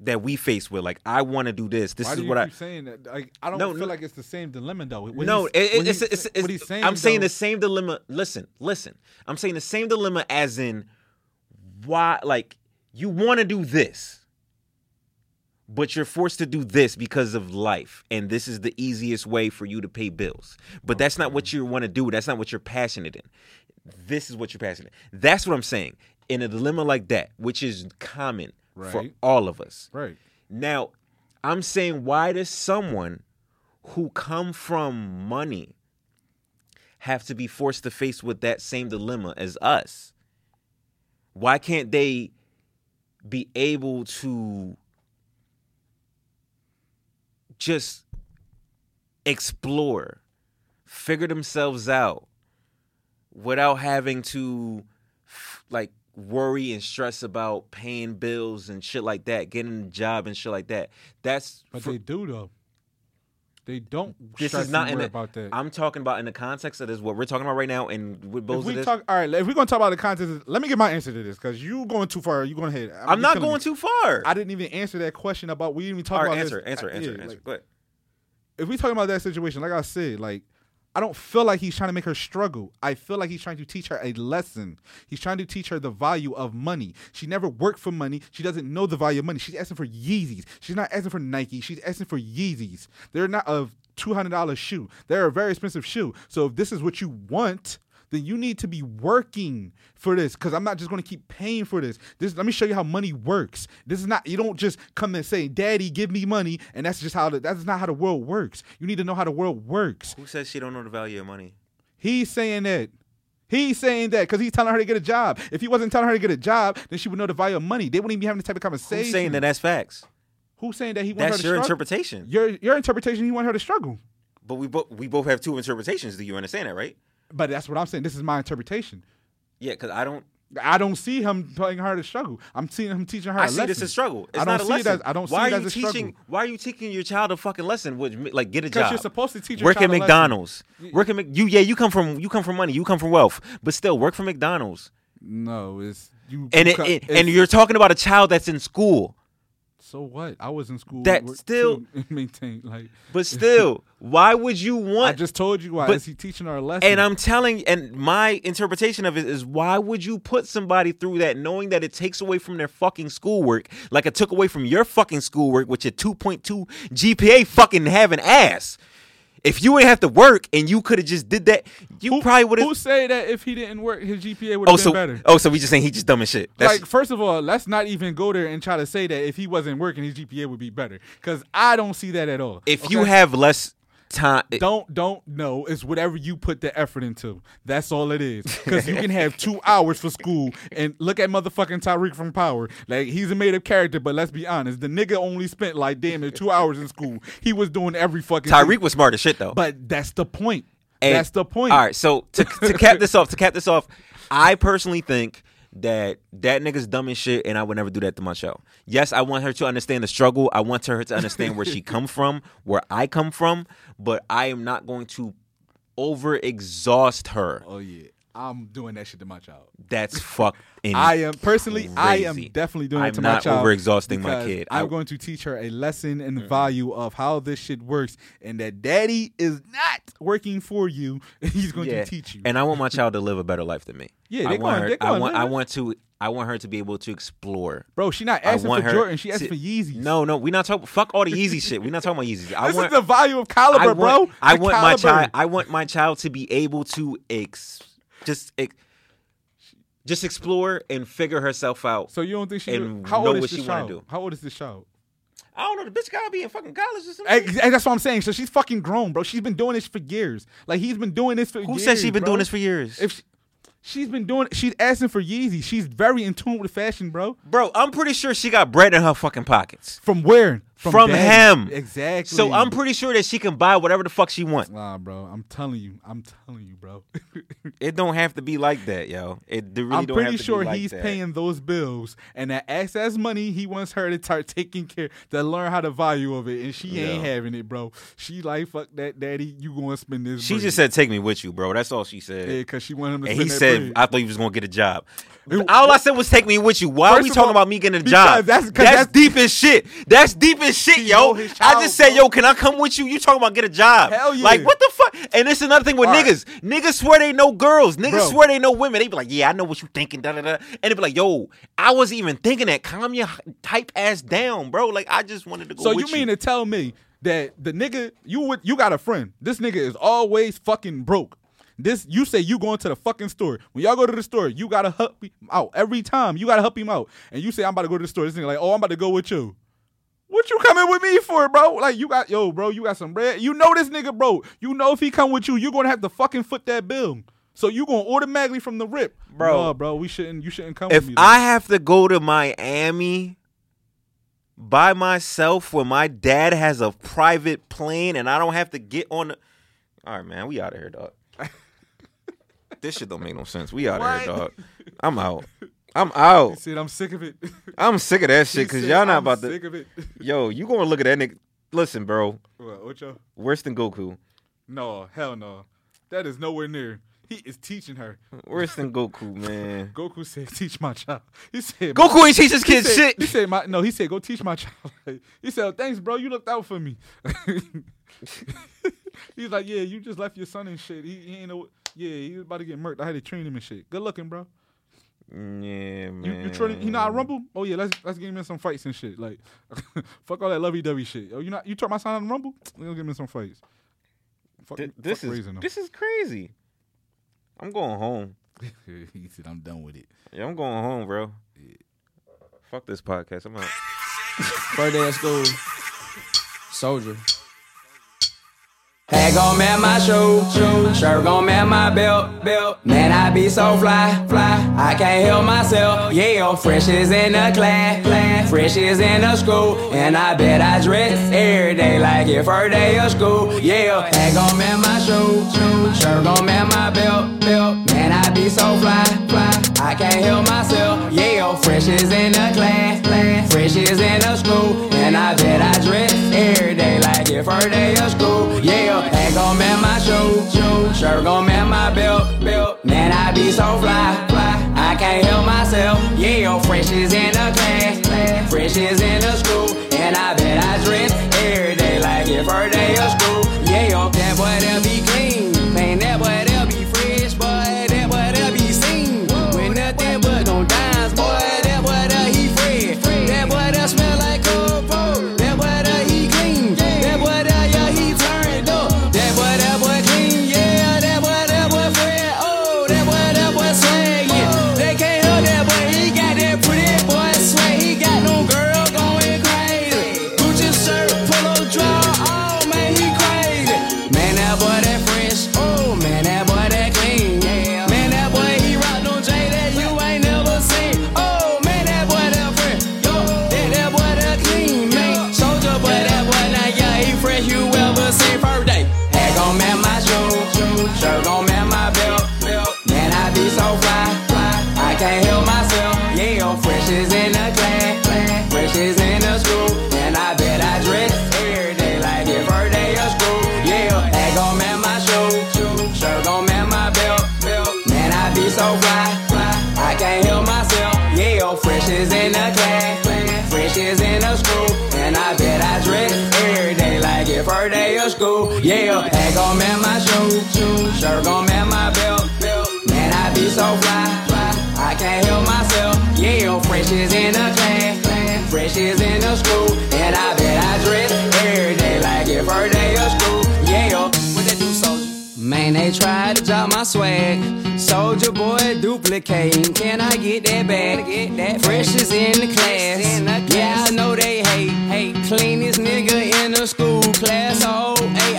[0.00, 0.84] that we face with?
[0.84, 1.94] Like, I want to do this.
[1.94, 2.44] This Why is what I.
[2.46, 3.06] keep saying that?
[3.06, 3.86] Like, I don't No, feel no.
[3.86, 5.06] like it's the same dilemma though.
[5.06, 6.84] No, it, what it's, it's, it's, what he's saying.
[6.84, 8.00] I'm saying the same dilemma.
[8.08, 8.96] Listen, listen.
[9.26, 10.84] I'm saying the same dilemma as in
[11.86, 12.56] why, like,
[12.92, 14.24] you want to do this,
[15.68, 19.48] but you're forced to do this because of life, and this is the easiest way
[19.50, 20.56] for you to pay bills.
[20.84, 22.10] But that's not what you want to do.
[22.10, 23.22] That's not what you're passionate in.
[24.06, 24.92] This is what you're passionate.
[25.12, 25.20] In.
[25.20, 25.96] That's what I'm saying.
[26.28, 29.90] In a dilemma like that, which is common for all of us.
[29.92, 30.16] Right.
[30.48, 30.90] Now,
[31.42, 33.22] I'm saying why does someone
[33.88, 35.74] who come from money
[37.00, 40.13] have to be forced to face with that same dilemma as us?
[41.34, 42.30] Why can't they
[43.28, 44.76] be able to
[47.58, 48.04] just
[49.24, 50.20] explore,
[50.86, 52.26] figure themselves out
[53.32, 54.84] without having to
[55.70, 60.36] like worry and stress about paying bills and shit like that, getting a job and
[60.36, 60.90] shit like that.
[61.22, 62.50] That's But for- they do though.
[63.66, 64.14] They don't.
[64.36, 65.48] This is not in the, about that.
[65.52, 68.22] I'm talking about in the context of this what we're talking about right now, and
[68.32, 68.84] with if we of this.
[68.84, 71.12] talk, all right, if we're gonna talk about the context, let me get my answer
[71.12, 72.44] to this because you going too far.
[72.44, 72.92] You going ahead.
[73.06, 74.22] I'm not going too far.
[74.26, 75.74] I didn't even answer that question about.
[75.74, 76.66] We didn't even talk All right, about answer, this.
[76.70, 77.28] answer, I- answer, yeah, answer.
[77.36, 77.62] like, Go ahead.
[78.58, 80.42] if we talking about that situation, like I said, like
[80.94, 82.72] I don't feel like he's trying to make her struggle.
[82.82, 84.78] I feel like he's trying to teach her a lesson.
[85.08, 86.94] He's trying to teach her the value of money.
[87.12, 88.22] She never worked for money.
[88.30, 89.38] She doesn't know the value of money.
[89.38, 90.44] She's asking for Yeezys.
[90.60, 91.60] She's not asking for Nike.
[91.60, 92.86] She's asking for Yeezys.
[93.12, 94.88] They're not a two hundred dollar shoe.
[95.08, 96.14] They're a very expensive shoe.
[96.28, 97.78] So if this is what you want,
[98.14, 101.26] then you need to be working for this because I'm not just going to keep
[101.28, 101.98] paying for this.
[102.18, 103.66] This let me show you how money works.
[103.86, 107.00] This is not you don't just come and say, "Daddy, give me money," and that's
[107.00, 108.62] just how the, that's not how the world works.
[108.78, 110.14] You need to know how the world works.
[110.14, 111.54] Who says she don't know the value of money?
[111.96, 112.90] He's saying that.
[113.48, 115.38] He's saying that because he's telling her to get a job.
[115.52, 117.56] If he wasn't telling her to get a job, then she would know the value
[117.56, 117.88] of money.
[117.88, 119.04] They wouldn't even be having this type of conversation.
[119.04, 120.04] Who's saying that that's facts?
[120.58, 121.62] Who's saying that he wants her your to struggle?
[121.62, 122.24] interpretation.
[122.28, 123.24] Your your interpretation.
[123.24, 123.98] He want her to struggle.
[124.46, 126.16] But we both we both have two interpretations.
[126.16, 126.96] Do you understand that, right?
[127.32, 128.02] But that's what I'm saying.
[128.04, 129.04] This is my interpretation.
[129.58, 130.24] Yeah, because I don't.
[130.62, 132.38] I don't see him telling her to struggle.
[132.54, 133.38] I'm seeing him teaching her.
[133.40, 133.66] I a see lesson.
[133.68, 134.28] this as struggle.
[134.32, 134.92] It's I don't not a see lesson.
[134.92, 135.90] it as I don't why see are you a teaching?
[135.90, 136.12] struggle.
[136.28, 137.98] Why are you teaching your child a fucking lesson?
[137.98, 138.90] Which like get a job.
[138.92, 139.98] you're supposed to teach your work child at.
[139.98, 140.62] McDonald's.
[140.92, 141.46] Work at Mc- you.
[141.46, 142.72] Yeah, you come from you come from money.
[142.72, 143.40] You come from wealth.
[143.64, 144.92] But still, work for McDonald's.
[145.20, 146.48] No, it's you.
[146.52, 149.16] And you it, it- it's- and you're talking about a child that's in school.
[149.94, 150.34] So what?
[150.40, 151.04] I was in school.
[151.04, 152.88] That still- maintain like.
[153.12, 155.10] But still, why would you want?
[155.10, 155.86] I just told you why.
[155.86, 156.90] But- is he teaching our lesson?
[156.90, 161.18] and I'm telling, and my interpretation of it is, why would you put somebody through
[161.18, 164.64] that, knowing that it takes away from their fucking schoolwork, like it took away from
[164.64, 168.76] your fucking schoolwork, which your 2.2 GPA fucking having ass.
[169.44, 171.66] If you ain't have to work and you could have just did that,
[172.00, 172.66] you who, probably would have.
[172.68, 175.20] Who say that if he didn't work, his GPA would have Oh, been so better?
[175.26, 176.50] oh, so we just saying he just dumb as shit.
[176.56, 179.28] That's, like, first of all, let's not even go there and try to say that
[179.28, 180.98] if he wasn't working, his GPA would be better.
[181.20, 182.62] Because I don't see that at all.
[182.64, 183.74] if you have less
[184.08, 187.42] time, don't don't know it's whatever you put the effort into.
[187.64, 188.44] That's all it is.
[188.44, 192.68] Because you can have two hours for school and look at motherfucking Tariq from power.
[192.88, 196.20] Like he's a made-up character but let's be honest the nigga only spent like damn
[196.20, 197.18] near two hours in school.
[197.40, 199.52] He was doing every fucking Tariq was smart as shit though.
[199.52, 200.66] but that's the point.
[201.02, 201.72] And- that's the point.
[201.72, 203.86] All right, so to, to cap this off, to cap this off,
[204.30, 205.42] I personally think
[205.74, 208.62] that that nigga's dumb as shit, and I would never do that to my child.
[208.86, 210.48] Yes, I want her to understand the struggle.
[210.52, 213.66] I want her to understand where she come from, where I come from,
[213.98, 215.34] but I am not going to
[215.96, 217.62] over exhaust her.
[217.66, 220.60] oh yeah i'm doing that shit to my child That's fucking.
[220.94, 223.46] I am personally, I am definitely doing I'm it to my child.
[223.60, 224.68] I'm not overexhausting my kid.
[224.70, 227.80] I'm I- going to teach her a lesson and the value of how this shit
[227.82, 231.20] works, and that daddy is not working for you.
[231.40, 232.42] and He's going Yeah, to teach you.
[232.44, 234.08] and I want my child to live a better life than me.
[234.28, 234.88] Yeah, I they want going- her.
[234.90, 235.32] they I going, want.
[235.34, 235.42] man.
[235.42, 235.94] I want to.
[236.20, 237.84] I want her to be able to explore.
[237.94, 239.16] Bro, she not asking for Jordan.
[239.16, 239.96] She asking to- for Yeezys.
[239.96, 240.86] No, no, we not talking.
[240.86, 241.82] Fuck all the Yeezy shit.
[241.82, 242.54] We not talking about Yeezys.
[242.54, 242.86] I this want.
[242.86, 244.30] is the value of caliber, I want, bro.
[244.42, 245.30] I The want my child.
[245.34, 247.80] I want my child to be able to ex,
[248.24, 248.52] just
[250.06, 252.10] just explore and figure herself out.
[252.10, 252.74] So you don't think she?
[252.74, 253.88] and how know old is what this she wanna child?
[253.88, 254.04] do.
[254.08, 254.86] How old is this child?
[255.56, 255.84] I don't know.
[255.84, 257.26] The bitch gotta be in fucking college or something.
[257.26, 258.22] Hey, hey, that's what I'm saying.
[258.22, 259.22] So she's fucking grown, bro.
[259.22, 260.46] She's been doing this for years.
[260.66, 261.66] Like he's been doing this for years.
[261.66, 261.84] Who years.
[261.84, 262.32] said she been bro.
[262.32, 263.00] doing this for years?
[263.00, 263.22] If she,
[263.80, 265.62] she's been doing, she's asking for Yeezy.
[265.62, 267.36] She's very in tune with fashion, bro.
[267.44, 270.00] Bro, I'm pretty sure she got bread in her fucking pockets.
[270.00, 270.62] From where?
[270.92, 271.60] From daddy.
[271.62, 271.68] him.
[271.72, 272.36] Exactly.
[272.36, 274.70] So I'm pretty sure that she can buy whatever the fuck she wants.
[274.70, 275.24] Nah, bro.
[275.24, 275.98] I'm telling you.
[276.04, 277.02] I'm telling you, bro.
[277.80, 279.40] It don't have to be like that, yo.
[279.46, 281.02] It really I'm don't pretty have to sure be like he's that.
[281.02, 285.42] paying those bills, and that excess money he wants her to start taking care to
[285.42, 287.92] learn how the value of it, and she ain't having it, bro.
[288.16, 289.56] She like fuck that, daddy.
[289.58, 290.42] You gonna spend this?
[290.44, 290.62] She bread.
[290.62, 292.48] just said, "Take me with you, bro." That's all she said.
[292.48, 293.92] yeah, cause she wanted him to and he said, bread.
[293.96, 295.04] "I thought he was gonna get a job."
[295.50, 297.68] It- all I said was, "Take me with you." Why are we talking all, about
[297.68, 298.44] me getting a job?
[298.44, 299.86] that's- that's, that's- deep as shit.
[300.06, 301.34] That's deep as shit, yo.
[301.60, 304.12] I just said, "Yo, can I come with you?" You talking about get a job?
[304.12, 304.44] Hell yeah.
[304.44, 305.16] Like what the fuck?
[305.32, 306.26] And it's another thing with All right.
[306.26, 306.44] niggas.
[306.60, 307.96] Niggas swear they know girls.
[307.96, 308.30] Niggas Bro.
[308.30, 309.00] swear they know women.
[309.00, 310.56] They be like, "Yeah, I know what you thinking." Da da da.
[310.82, 311.48] And they be like, "Yo,
[311.78, 312.82] I wasn't even thinking that.
[312.82, 313.28] Calm your
[313.62, 314.88] type ass down, bro.
[314.88, 318.12] Like I just wanted to go." So you mean to tell me that the nigga
[318.24, 319.32] you would you got a friend?
[319.40, 321.38] This nigga is always fucking broke.
[321.78, 323.58] This you say you going to the fucking store.
[323.72, 326.36] When y'all go to the store, you gotta help him out every time.
[326.36, 328.26] You gotta help him out, and you say I'm about to go to the store.
[328.26, 329.56] This nigga like, oh, I'm about to go with you.
[330.34, 331.74] What you coming with me for, bro?
[331.74, 333.40] Like you got yo, bro, you got some bread.
[333.40, 334.42] You know this nigga, bro.
[334.58, 337.20] You know if he come with you, you're gonna have to fucking foot that bill.
[337.54, 339.62] So you gonna automatically from the rip, Bro.
[339.62, 340.42] No, bro, we shouldn't.
[340.42, 341.14] You shouldn't come if with me.
[341.18, 343.38] I have to go to Miami
[344.58, 349.06] by myself when my dad has a private plane and I don't have to get
[349.10, 349.38] on the
[350.04, 351.12] All right, man, we out of here, dog.
[352.80, 353.72] this shit don't make no sense.
[353.72, 354.52] We out of here, dog.
[354.98, 355.44] I'm out.
[355.94, 356.50] I'm out.
[356.50, 357.36] He said I'm sick of it.
[357.78, 359.68] I'm sick of that shit because y'all not "I'm about sick to.
[359.68, 359.86] of it.
[360.20, 361.38] Yo, you gonna look at that nigga?
[361.72, 362.38] listen, bro.
[362.56, 363.16] What, what y'all?
[363.36, 364.16] Worse than Goku.
[364.68, 365.66] No, hell no.
[366.10, 367.00] That is nowhere near.
[367.28, 368.18] He is teaching her.
[368.46, 369.92] Worse than Goku, man.
[369.94, 371.22] Goku said, "Teach my child."
[371.52, 373.20] He said, Goku ain't teach his kids said, shit.
[373.20, 376.16] He said, "My no." He said, "Go teach my child." he said, "Thanks, bro.
[376.16, 376.96] You looked out for me."
[379.36, 381.04] He's like, "Yeah, you just left your son and shit.
[381.04, 381.68] He, he ain't know.
[381.96, 383.00] Yeah, he was about to get murked.
[383.00, 383.88] I had to train him and shit.
[383.88, 384.46] Good looking, bro.
[385.30, 386.24] Yeah, man.
[386.24, 386.80] You, you training?
[386.80, 387.42] He not rumble?
[387.54, 389.18] Oh yeah, let's let's get him in some fights and shit.
[389.18, 389.38] Like,
[390.24, 391.30] fuck all that lovey dovey shit.
[391.32, 392.54] Oh, you not you taught my son how to rumble?
[392.76, 393.60] We gonna get him in some fights.
[394.66, 396.52] Fuck, Th- fuck this is this is crazy.
[397.60, 398.36] I'm going home.
[398.86, 401.32] he said, "I'm done with it." Yeah, I'm going home, bro.
[402.70, 403.46] Fuck this podcast.
[403.46, 403.64] I'm out.
[403.64, 405.44] First day of school,
[406.70, 407.16] soldier.
[409.08, 410.94] Hat gon' match my shoe, shoe.
[410.94, 412.78] Shirt gon' match my belt, belt.
[412.86, 414.74] Man, I be so fly, fly.
[414.78, 416.10] I can't help myself.
[416.14, 418.48] Yeah, fresh is in the class, class.
[418.48, 422.72] Fresh is in the school, and I bet I dress every day like it first
[422.72, 423.60] day of school.
[423.60, 425.94] Yeah, hat gon' match my shoe, shoe.
[426.00, 427.92] Shirt gon' match my belt, belt.
[427.92, 429.50] Man, I be so fly, fly.
[429.84, 431.12] I can't help myself.
[431.12, 433.52] Yeah, fresh is in the class, class.
[433.52, 437.70] Fresh is in the school, and I bet I dress every day like it first
[437.70, 438.58] day of school.
[438.60, 440.92] Yeah, hat gon' match my shoe, shoe.
[440.92, 442.84] Shirt gon' match my belt, belt.
[442.84, 444.54] Man, I be so fly, fly.
[444.74, 445.98] I can't help myself.
[446.18, 448.50] Yeah, fresh is in the class.
[448.50, 451.12] Fresh is in the school, and I bet I dress
[451.44, 453.44] every day like it first day of school.
[453.70, 455.53] Yeah, that boy they'll be clean,
[528.64, 532.24] Yeah, hat gon' match my shoe, shirt gon' match my belt.
[532.88, 534.24] Man I be so fly.
[534.78, 535.96] I can't help myself.
[536.18, 540.82] Yeah, fresh is in the class, fresh is in the school, and I bet I
[540.82, 541.12] dress
[541.44, 543.42] every day like it first day of school.
[543.68, 544.04] Yeah,
[544.34, 545.10] what they do, soldier?
[545.36, 547.78] Man, they tried to drop my swag.
[547.78, 549.74] Soldier boy duplicating.
[549.74, 551.04] Can I get that bag?
[551.04, 553.52] Get that fresh is in the class.
[553.52, 554.70] Yeah, I know they hate.
[554.88, 557.62] Hate cleanest nigga in the school class.
[557.66, 557.93] Oh,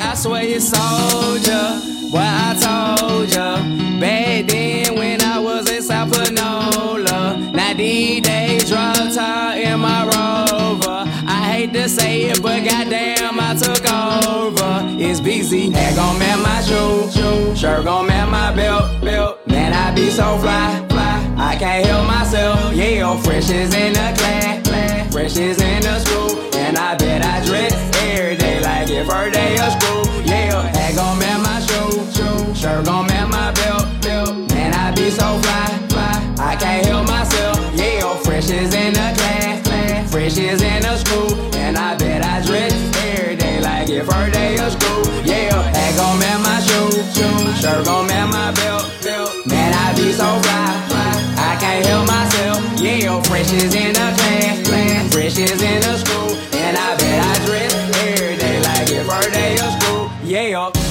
[0.06, 1.82] I swear it's soldier.
[2.12, 3.58] Boy, I told ya.
[3.99, 7.38] Back then when I was in South Panola.
[7.53, 11.03] Now these days drop top in my rover.
[11.28, 14.86] I hate to say it, but goddamn, I took over.
[15.01, 15.74] It's BZ.
[15.74, 19.47] Hat gon' match my shoe, shirt gon' match my belt, belt.
[19.47, 21.36] Man, I be so fly, fly.
[21.38, 22.74] I can't help myself.
[22.76, 25.12] Yeah, fresh is in the class.
[25.12, 27.74] fresh is in the school, and I bet I dress
[28.09, 30.03] every day like it first day of school.
[30.26, 34.34] Yeah, hat gon' match my shoe, shirt gon' match my belt, belt.
[34.51, 36.16] Man, I be so fly, fly.
[36.39, 37.57] I can't help myself.
[37.76, 40.11] Yeah, fresh is in the class, class.
[40.11, 42.74] fresh is in the school, and I bet I dress
[43.13, 45.03] every day like it first day of school.
[45.24, 49.32] Yeah, hat gon' match my shoe, shirt gon' match my belt, belt.
[49.45, 51.13] Man, I be so fly, fly.
[51.49, 52.82] I can't help myself.
[52.82, 53.95] Yeah, fresh is in
[56.78, 57.74] I bet I dress
[58.06, 60.12] every day like it's first day of school.
[60.24, 60.85] Yeah.